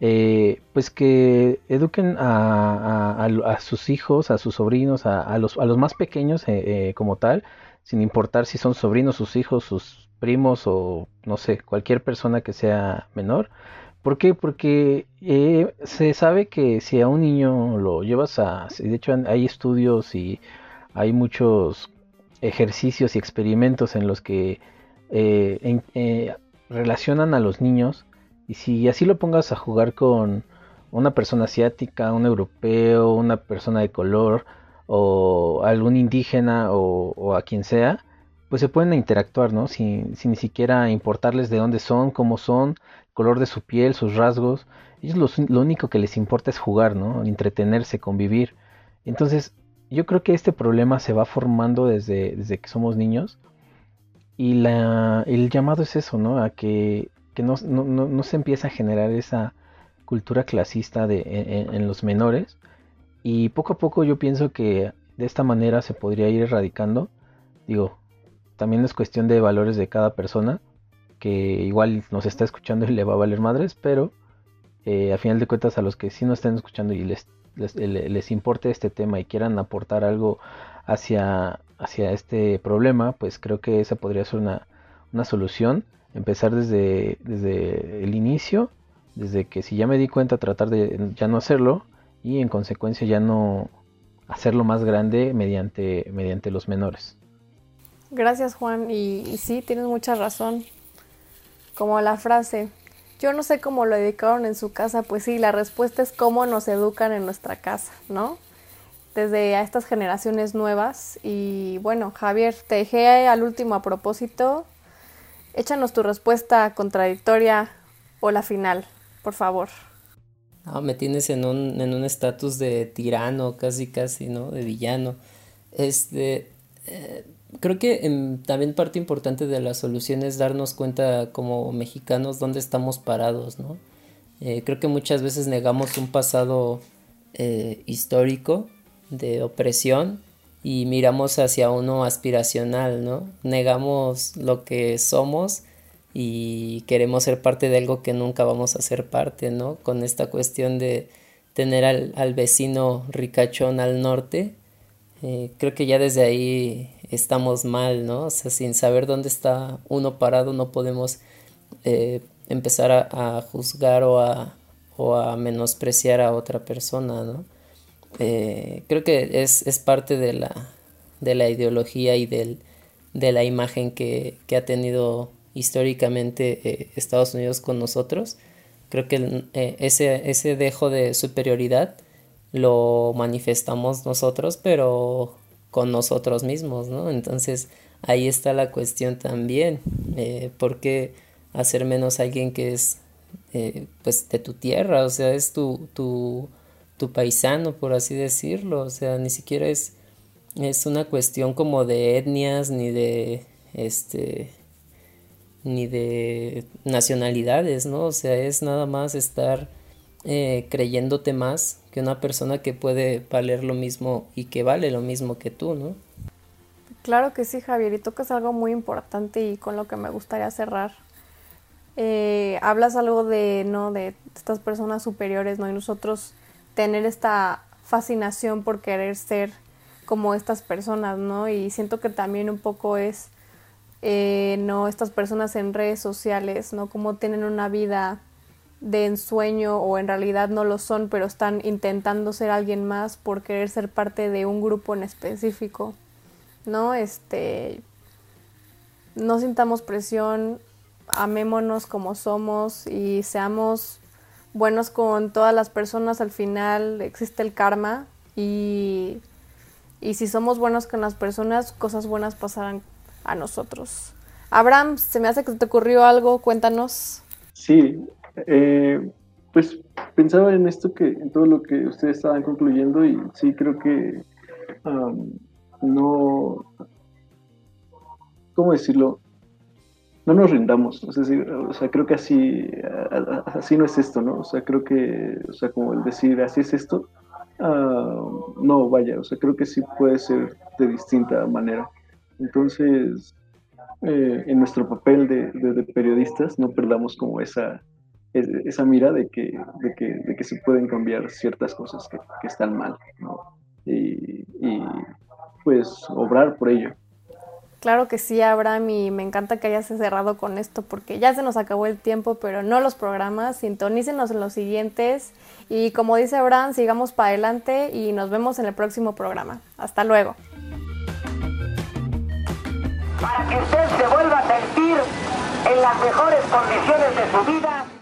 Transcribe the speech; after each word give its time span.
eh, 0.00 0.60
pues 0.72 0.90
que 0.90 1.60
eduquen 1.68 2.16
a, 2.18 3.56
sus 3.60 3.88
hijos, 3.90 4.30
a 4.30 4.38
sus 4.38 4.56
sobrinos, 4.56 5.06
a, 5.06 5.38
los, 5.38 5.58
a 5.58 5.64
los, 5.64 5.76
más 5.78 5.94
pequeños 5.94 6.44
eh, 6.46 6.92
como 6.96 7.16
tal, 7.16 7.44
sin 7.82 8.02
importar 8.02 8.46
si 8.46 8.58
son 8.58 8.74
sobrinos, 8.74 9.16
sus 9.16 9.36
hijos, 9.36 9.64
sus 9.64 10.08
primos 10.18 10.66
o 10.66 11.08
no 11.24 11.36
sé, 11.36 11.60
cualquier 11.60 12.02
persona 12.02 12.40
que 12.40 12.52
sea 12.52 13.08
menor, 13.14 13.50
¿Por 14.06 14.18
qué? 14.18 14.34
Porque 14.34 15.08
eh, 15.20 15.74
se 15.82 16.14
sabe 16.14 16.46
que 16.46 16.80
si 16.80 17.00
a 17.00 17.08
un 17.08 17.22
niño 17.22 17.76
lo 17.76 18.04
llevas 18.04 18.38
a... 18.38 18.68
De 18.78 18.94
hecho 18.94 19.12
hay 19.26 19.44
estudios 19.44 20.14
y 20.14 20.38
hay 20.94 21.12
muchos 21.12 21.90
ejercicios 22.40 23.16
y 23.16 23.18
experimentos 23.18 23.96
en 23.96 24.06
los 24.06 24.20
que 24.20 24.60
eh, 25.10 25.80
eh, 25.94 26.36
relacionan 26.70 27.34
a 27.34 27.40
los 27.40 27.60
niños 27.60 28.06
y 28.48 28.54
si 28.54 28.88
así 28.88 29.04
lo 29.04 29.18
pongas 29.18 29.52
a 29.52 29.56
jugar 29.56 29.94
con 29.94 30.44
una 30.90 31.12
persona 31.12 31.44
asiática, 31.44 32.12
un 32.12 32.26
europeo, 32.26 33.12
una 33.12 33.38
persona 33.38 33.80
de 33.80 33.90
color 33.90 34.44
o 34.86 35.62
algún 35.64 35.96
indígena 35.96 36.70
o, 36.70 37.34
a 37.34 37.42
quien 37.42 37.64
sea, 37.64 38.04
pues 38.48 38.60
se 38.60 38.68
pueden 38.68 38.92
interactuar, 38.92 39.52
¿no? 39.52 39.66
Sin, 39.66 40.14
sin, 40.16 40.30
ni 40.32 40.36
siquiera 40.36 40.90
importarles 40.90 41.50
de 41.50 41.58
dónde 41.58 41.80
son, 41.80 42.10
cómo 42.12 42.38
son, 42.38 42.76
color 43.12 43.40
de 43.40 43.46
su 43.46 43.62
piel, 43.62 43.94
sus 43.94 44.14
rasgos. 44.14 44.66
Ellos 45.02 45.16
lo, 45.50 45.60
único 45.60 45.88
que 45.88 45.98
les 45.98 46.16
importa 46.16 46.50
es 46.50 46.58
jugar, 46.58 46.94
¿no? 46.96 47.24
Entretenerse, 47.24 47.98
convivir. 47.98 48.54
Entonces, 49.04 49.54
yo 49.90 50.06
creo 50.06 50.22
que 50.22 50.34
este 50.34 50.52
problema 50.52 51.00
se 51.00 51.12
va 51.12 51.24
formando 51.24 51.86
desde, 51.86 52.36
desde 52.36 52.58
que 52.58 52.68
somos 52.68 52.96
niños. 52.96 53.38
Y 54.36 54.54
la, 54.54 55.24
el 55.26 55.50
llamado 55.50 55.82
es 55.82 55.96
eso, 55.96 56.18
¿no? 56.18 56.42
A 56.42 56.50
que, 56.50 57.10
que 57.36 57.42
no, 57.42 57.54
no, 57.62 57.84
no, 57.84 58.22
se 58.22 58.36
empieza 58.36 58.68
a 58.68 58.70
generar 58.70 59.10
esa 59.10 59.52
cultura 60.06 60.44
clasista 60.44 61.06
de, 61.06 61.66
en, 61.70 61.86
los 61.86 62.02
menores. 62.02 62.56
Y 63.22 63.50
poco 63.50 63.74
a 63.74 63.78
poco 63.78 64.04
yo 64.04 64.18
pienso 64.18 64.52
que 64.52 64.92
de 65.18 65.26
esta 65.26 65.42
manera 65.44 65.82
se 65.82 65.92
podría 65.92 66.30
ir 66.30 66.42
erradicando. 66.42 67.10
Digo, 67.66 67.98
también 68.56 68.86
es 68.86 68.94
cuestión 68.94 69.28
de 69.28 69.42
valores 69.42 69.76
de 69.76 69.86
cada 69.86 70.14
persona 70.14 70.60
que 71.18 71.30
igual 71.30 72.04
nos 72.10 72.24
está 72.24 72.44
escuchando 72.44 72.86
y 72.86 72.94
le 72.94 73.04
va 73.04 73.12
a 73.12 73.16
valer 73.16 73.40
madres, 73.40 73.74
pero 73.74 74.12
eh, 74.86 75.12
a 75.12 75.18
final 75.18 75.38
de 75.38 75.46
cuentas 75.46 75.76
a 75.76 75.82
los 75.82 75.94
que 75.94 76.08
sí 76.08 76.24
nos 76.24 76.38
están 76.38 76.54
escuchando 76.54 76.94
y 76.94 77.04
les, 77.04 77.26
les, 77.54 78.30
importe 78.30 78.70
este 78.70 78.88
tema 78.88 79.20
y 79.20 79.26
quieran 79.26 79.58
aportar 79.58 80.04
algo 80.04 80.38
hacia, 80.86 81.60
hacia 81.76 82.12
este 82.12 82.58
problema, 82.60 83.12
pues 83.12 83.38
creo 83.38 83.60
que 83.60 83.80
esa 83.80 83.96
podría 83.96 84.24
ser 84.24 84.40
una, 84.40 84.66
una 85.12 85.26
solución. 85.26 85.84
Empezar 86.16 86.54
desde, 86.54 87.18
desde 87.20 88.02
el 88.02 88.14
inicio, 88.14 88.70
desde 89.14 89.44
que 89.44 89.62
si 89.62 89.76
ya 89.76 89.86
me 89.86 89.98
di 89.98 90.08
cuenta 90.08 90.38
tratar 90.38 90.70
de 90.70 91.12
ya 91.14 91.28
no 91.28 91.36
hacerlo 91.36 91.84
y 92.24 92.40
en 92.40 92.48
consecuencia 92.48 93.06
ya 93.06 93.20
no 93.20 93.68
hacerlo 94.26 94.64
más 94.64 94.82
grande 94.82 95.34
mediante, 95.34 96.10
mediante 96.12 96.50
los 96.50 96.68
menores. 96.68 97.16
Gracias 98.10 98.54
Juan 98.54 98.90
y, 98.90 99.36
sí, 99.36 99.62
tienes 99.62 99.84
mucha 99.84 100.14
razón 100.14 100.64
como 101.76 102.00
la 102.00 102.16
frase, 102.16 102.70
yo 103.18 103.32
no 103.32 103.42
sé 103.42 103.60
cómo 103.60 103.84
lo 103.84 103.96
educaron 103.96 104.46
en 104.46 104.54
su 104.54 104.72
casa, 104.72 105.02
pues 105.02 105.24
sí, 105.24 105.38
la 105.38 105.52
respuesta 105.52 106.02
es 106.02 106.12
cómo 106.12 106.46
nos 106.46 106.68
educan 106.68 107.12
en 107.12 107.24
nuestra 107.24 107.56
casa, 107.56 107.92
¿no? 108.08 108.38
Desde 109.14 109.56
a 109.56 109.62
estas 109.62 109.86
generaciones 109.86 110.54
nuevas. 110.54 111.18
Y 111.22 111.78
bueno, 111.78 112.12
Javier, 112.14 112.54
te 112.66 112.74
dejé 112.74 113.26
al 113.28 113.42
último 113.42 113.74
a 113.74 113.82
propósito. 113.82 114.66
Échanos 115.56 115.94
tu 115.94 116.02
respuesta 116.02 116.74
contradictoria 116.74 117.70
o 118.20 118.30
la 118.30 118.42
final, 118.42 118.84
por 119.22 119.32
favor. 119.32 119.70
No, 120.66 120.82
me 120.82 120.94
tienes 120.94 121.30
en 121.30 121.46
un 121.46 121.80
en 121.80 121.94
un 121.94 122.04
estatus 122.04 122.58
de 122.58 122.84
tirano, 122.84 123.56
casi 123.56 123.86
casi, 123.86 124.28
¿no? 124.28 124.50
De 124.50 124.62
villano. 124.62 125.16
Este, 125.72 126.52
eh, 126.86 127.24
creo 127.60 127.78
que 127.78 128.38
también 128.44 128.74
parte 128.74 128.98
importante 128.98 129.46
de 129.46 129.60
la 129.60 129.72
solución 129.72 130.22
es 130.22 130.36
darnos 130.36 130.74
cuenta 130.74 131.32
como 131.32 131.72
mexicanos 131.72 132.38
dónde 132.38 132.58
estamos 132.58 132.98
parados, 132.98 133.58
¿no? 133.58 133.78
Eh, 134.42 134.62
creo 134.62 134.78
que 134.78 134.88
muchas 134.88 135.22
veces 135.22 135.46
negamos 135.46 135.96
un 135.96 136.08
pasado 136.08 136.80
eh, 137.32 137.82
histórico 137.86 138.68
de 139.08 139.42
opresión 139.42 140.20
y 140.68 140.84
miramos 140.84 141.38
hacia 141.38 141.70
uno 141.70 142.02
aspiracional, 142.02 143.04
¿no? 143.04 143.28
Negamos 143.44 144.36
lo 144.36 144.64
que 144.64 144.98
somos 144.98 145.62
y 146.12 146.80
queremos 146.88 147.22
ser 147.22 147.40
parte 147.40 147.68
de 147.68 147.76
algo 147.76 148.02
que 148.02 148.12
nunca 148.12 148.42
vamos 148.42 148.74
a 148.74 148.82
ser 148.82 149.08
parte, 149.08 149.52
¿no? 149.52 149.76
Con 149.84 150.02
esta 150.02 150.26
cuestión 150.26 150.80
de 150.80 151.08
tener 151.54 151.84
al, 151.84 152.12
al 152.16 152.34
vecino 152.34 153.04
ricachón 153.10 153.78
al 153.78 154.02
norte, 154.02 154.54
eh, 155.22 155.52
creo 155.56 155.72
que 155.76 155.86
ya 155.86 156.00
desde 156.00 156.24
ahí 156.24 156.92
estamos 157.12 157.64
mal, 157.64 158.04
¿no? 158.04 158.24
O 158.24 158.30
sea, 158.30 158.50
sin 158.50 158.74
saber 158.74 159.06
dónde 159.06 159.28
está 159.28 159.78
uno 159.88 160.18
parado 160.18 160.52
no 160.52 160.72
podemos 160.72 161.20
eh, 161.84 162.22
empezar 162.48 162.90
a, 162.90 163.38
a, 163.38 163.40
juzgar 163.40 164.02
o 164.02 164.18
a, 164.18 164.56
o 164.96 165.14
a 165.14 165.36
menospreciar 165.36 166.20
a 166.20 166.32
otra 166.32 166.64
persona, 166.64 167.22
¿no? 167.22 167.44
Eh, 168.18 168.82
creo 168.88 169.04
que 169.04 169.42
es, 169.42 169.66
es, 169.66 169.78
parte 169.78 170.16
de 170.16 170.32
la, 170.32 170.70
de 171.20 171.34
la 171.34 171.48
ideología 171.48 172.16
y 172.16 172.26
del, 172.26 172.58
de 173.12 173.32
la 173.32 173.44
imagen 173.44 173.90
que, 173.90 174.38
que 174.46 174.56
ha 174.56 174.64
tenido 174.64 175.30
históricamente 175.54 176.60
eh, 176.64 176.90
Estados 176.96 177.34
Unidos 177.34 177.60
con 177.60 177.78
nosotros. 177.78 178.36
Creo 178.90 179.08
que 179.08 179.44
eh, 179.54 179.76
ese, 179.78 180.30
ese 180.30 180.54
dejo 180.54 180.90
de 180.90 181.14
superioridad 181.14 181.96
lo 182.52 183.12
manifestamos 183.16 184.06
nosotros, 184.06 184.58
pero 184.58 185.34
con 185.70 185.92
nosotros 185.92 186.44
mismos, 186.44 186.88
¿no? 186.88 187.10
Entonces 187.10 187.68
ahí 188.02 188.28
está 188.28 188.52
la 188.52 188.70
cuestión 188.70 189.18
también. 189.18 189.80
Eh, 190.16 190.50
¿Por 190.58 190.78
qué 190.78 191.14
hacer 191.52 191.84
menos 191.84 192.20
a 192.20 192.24
alguien 192.24 192.52
que 192.52 192.72
es 192.72 192.98
pues 194.02 194.28
de 194.28 194.38
tu 194.38 194.52
tierra? 194.52 195.04
O 195.04 195.10
sea, 195.10 195.32
es 195.32 195.52
tu, 195.54 195.88
tu, 195.94 196.48
tu 196.96 197.12
paisano, 197.12 197.72
por 197.72 197.92
así 197.92 198.14
decirlo. 198.14 198.80
O 198.80 198.90
sea, 198.90 199.18
ni 199.18 199.30
siquiera 199.30 199.66
es, 199.66 199.94
es 200.54 200.86
una 200.86 201.04
cuestión 201.04 201.54
como 201.54 201.84
de 201.84 202.18
etnias 202.18 202.70
ni 202.70 202.90
de 202.90 203.46
este 203.74 204.50
ni 205.64 205.88
de 205.88 206.64
nacionalidades, 206.84 207.86
¿no? 207.86 208.04
O 208.04 208.12
sea, 208.12 208.36
es 208.36 208.62
nada 208.62 208.86
más 208.86 209.16
estar 209.16 209.68
eh, 210.24 210.68
creyéndote 210.70 211.32
más 211.32 211.80
que 211.90 212.00
una 212.00 212.20
persona 212.20 212.58
que 212.58 212.72
puede 212.72 213.24
valer 213.30 213.64
lo 213.64 213.74
mismo 213.74 214.28
y 214.36 214.44
que 214.44 214.62
vale 214.62 214.92
lo 214.92 215.00
mismo 215.00 215.38
que 215.38 215.50
tú, 215.50 215.74
¿no? 215.74 215.96
Claro 217.02 217.34
que 217.34 217.44
sí, 217.44 217.60
Javier, 217.60 217.94
y 217.94 217.98
tocas 217.98 218.30
algo 218.30 218.52
muy 218.52 218.70
importante 218.70 219.40
y 219.48 219.56
con 219.56 219.76
lo 219.76 219.88
que 219.88 219.96
me 219.96 220.08
gustaría 220.08 220.50
cerrar. 220.52 220.92
Eh, 221.96 222.58
hablas 222.62 222.94
algo 222.94 223.24
de, 223.24 223.64
¿no? 223.66 223.90
De 223.90 224.14
estas 224.36 224.60
personas 224.60 225.02
superiores, 225.02 225.58
¿no? 225.58 225.68
Y 225.68 225.72
nosotros 225.72 226.32
tener 226.76 227.06
esta 227.06 227.62
fascinación 227.82 228.62
por 228.62 228.82
querer 228.82 229.16
ser 229.16 229.50
como 230.04 230.34
estas 230.34 230.62
personas, 230.62 231.18
¿no? 231.18 231.48
Y 231.48 231.70
siento 231.70 231.98
que 231.98 232.10
también 232.10 232.50
un 232.50 232.58
poco 232.58 232.98
es 232.98 233.30
eh, 234.02 234.56
no 234.60 234.86
estas 234.86 235.10
personas 235.10 235.56
en 235.56 235.72
redes 235.72 235.98
sociales, 235.98 236.72
¿no? 236.72 236.86
Como 236.88 237.16
tienen 237.16 237.42
una 237.42 237.68
vida 237.68 238.20
de 238.80 239.06
ensueño 239.06 239.78
o 239.78 239.96
en 239.98 240.06
realidad 240.06 240.50
no 240.50 240.64
lo 240.64 240.76
son, 240.76 241.08
pero 241.08 241.24
están 241.24 241.60
intentando 241.64 242.34
ser 242.34 242.50
alguien 242.50 242.84
más 242.84 243.16
por 243.16 243.42
querer 243.42 243.70
ser 243.70 243.88
parte 243.88 244.28
de 244.28 244.44
un 244.44 244.60
grupo 244.60 244.94
en 244.94 245.02
específico, 245.02 245.94
¿no? 246.66 246.92
Este, 246.92 247.80
no 249.14 249.38
sintamos 249.38 249.80
presión, 249.80 250.60
amémonos 251.08 251.86
como 251.86 252.14
somos 252.14 252.86
y 252.86 253.22
seamos 253.22 253.98
buenos 254.56 254.90
con 254.90 255.32
todas 255.32 255.54
las 255.54 255.70
personas, 255.70 256.20
al 256.20 256.30
final 256.30 257.00
existe 257.02 257.42
el 257.42 257.52
karma 257.52 258.06
y, 258.34 259.18
y 260.00 260.14
si 260.14 260.26
somos 260.26 260.58
buenos 260.58 260.86
con 260.86 261.00
las 261.00 261.14
personas, 261.14 261.72
cosas 261.72 262.06
buenas 262.06 262.34
pasarán 262.34 262.80
a 263.24 263.34
nosotros. 263.34 264.12
Abraham, 264.50 264.96
se 264.96 265.20
me 265.20 265.28
hace 265.28 265.44
que 265.44 265.52
te 265.52 265.66
ocurrió 265.66 266.04
algo, 266.04 266.38
cuéntanos. 266.38 267.22
Sí, 267.52 268.02
eh, 268.46 269.10
pues 269.52 269.78
pensaba 270.14 270.54
en 270.54 270.66
esto 270.68 270.94
que, 270.94 271.08
en 271.08 271.30
todo 271.30 271.46
lo 271.46 271.62
que 271.62 271.86
ustedes 271.86 272.16
estaban 272.16 272.42
concluyendo 272.42 273.04
y 273.04 273.18
sí 273.34 273.54
creo 273.54 273.78
que 273.78 274.22
no, 275.82 276.64
¿cómo 278.54 278.72
decirlo? 278.72 279.20
No 280.26 280.34
nos 280.34 280.50
rindamos, 280.50 281.02
es 281.04 281.14
decir, 281.14 281.48
o 281.48 281.72
sea, 281.72 281.88
creo 281.88 282.04
que 282.04 282.14
así, 282.14 282.68
así 283.46 283.76
no 283.76 283.84
es 283.84 283.96
esto, 283.96 284.20
¿no? 284.20 284.40
O 284.40 284.44
sea, 284.44 284.62
creo 284.64 284.82
que, 284.82 285.38
o 285.48 285.52
sea, 285.52 285.70
como 285.70 285.94
el 285.94 286.02
decir, 286.02 286.40
así 286.42 286.62
es 286.62 286.74
esto, 286.74 287.08
uh, 287.60 288.60
no, 288.60 288.90
vaya, 288.90 289.20
o 289.20 289.24
sea, 289.24 289.38
creo 289.38 289.54
que 289.54 289.64
sí 289.64 289.82
puede 289.96 290.18
ser 290.18 290.56
de 290.80 290.88
distinta 290.88 291.46
manera. 291.46 291.88
Entonces, 292.40 293.36
eh, 294.02 294.44
en 294.48 294.58
nuestro 294.58 294.88
papel 294.88 295.28
de, 295.28 295.52
de, 295.52 295.82
periodistas, 295.84 296.58
no 296.58 296.70
perdamos 296.70 297.16
como 297.16 297.40
esa, 297.40 297.80
esa 298.32 298.84
mira 298.84 299.12
de 299.12 299.28
que, 299.28 299.58
de 299.80 299.94
que, 299.94 300.06
de 300.26 300.36
que 300.36 300.44
se 300.44 300.60
pueden 300.66 300.88
cambiar 300.88 301.30
ciertas 301.30 301.72
cosas 301.72 302.08
que, 302.08 302.18
que 302.40 302.48
están 302.48 302.76
mal, 302.76 302.96
¿no? 303.20 303.56
y, 303.86 304.44
pues 305.64 306.04
obrar 306.10 306.56
por 306.56 306.68
ello. 306.68 306.94
Claro 307.80 308.08
que 308.08 308.18
sí, 308.18 308.40
Abraham, 308.42 308.90
y 308.90 309.10
me 309.10 309.22
encanta 309.22 309.58
que 309.58 309.68
hayas 309.68 309.86
cerrado 309.86 310.36
con 310.38 310.58
esto 310.58 310.82
porque 310.82 311.18
ya 311.18 311.34
se 311.34 311.42
nos 311.42 311.56
acabó 311.56 311.86
el 311.86 311.98
tiempo, 311.98 312.36
pero 312.36 312.62
no 312.62 312.80
los 312.80 312.94
programas, 312.94 313.56
sintonícenos 313.58 314.30
en 314.30 314.40
los 314.40 314.54
siguientes 314.54 315.32
y 315.68 315.90
como 315.92 316.16
dice 316.16 316.36
Abraham, 316.36 316.72
sigamos 316.72 317.12
para 317.12 317.28
adelante 317.28 317.90
y 317.92 318.12
nos 318.12 318.30
vemos 318.30 318.58
en 318.58 318.66
el 318.66 318.74
próximo 318.74 319.14
programa. 319.14 319.60
Hasta 319.76 320.04
luego 320.04 320.34
para 323.20 323.48
que 323.48 323.56
usted 323.56 323.88
se 323.96 324.06
vuelva 324.06 324.38
a 324.38 324.46
sentir 324.46 324.96
en 325.70 325.80
las 325.80 326.00
mejores 326.00 326.40
condiciones 326.44 327.16
de 327.16 327.30
su 327.30 327.44
vida. 327.44 327.95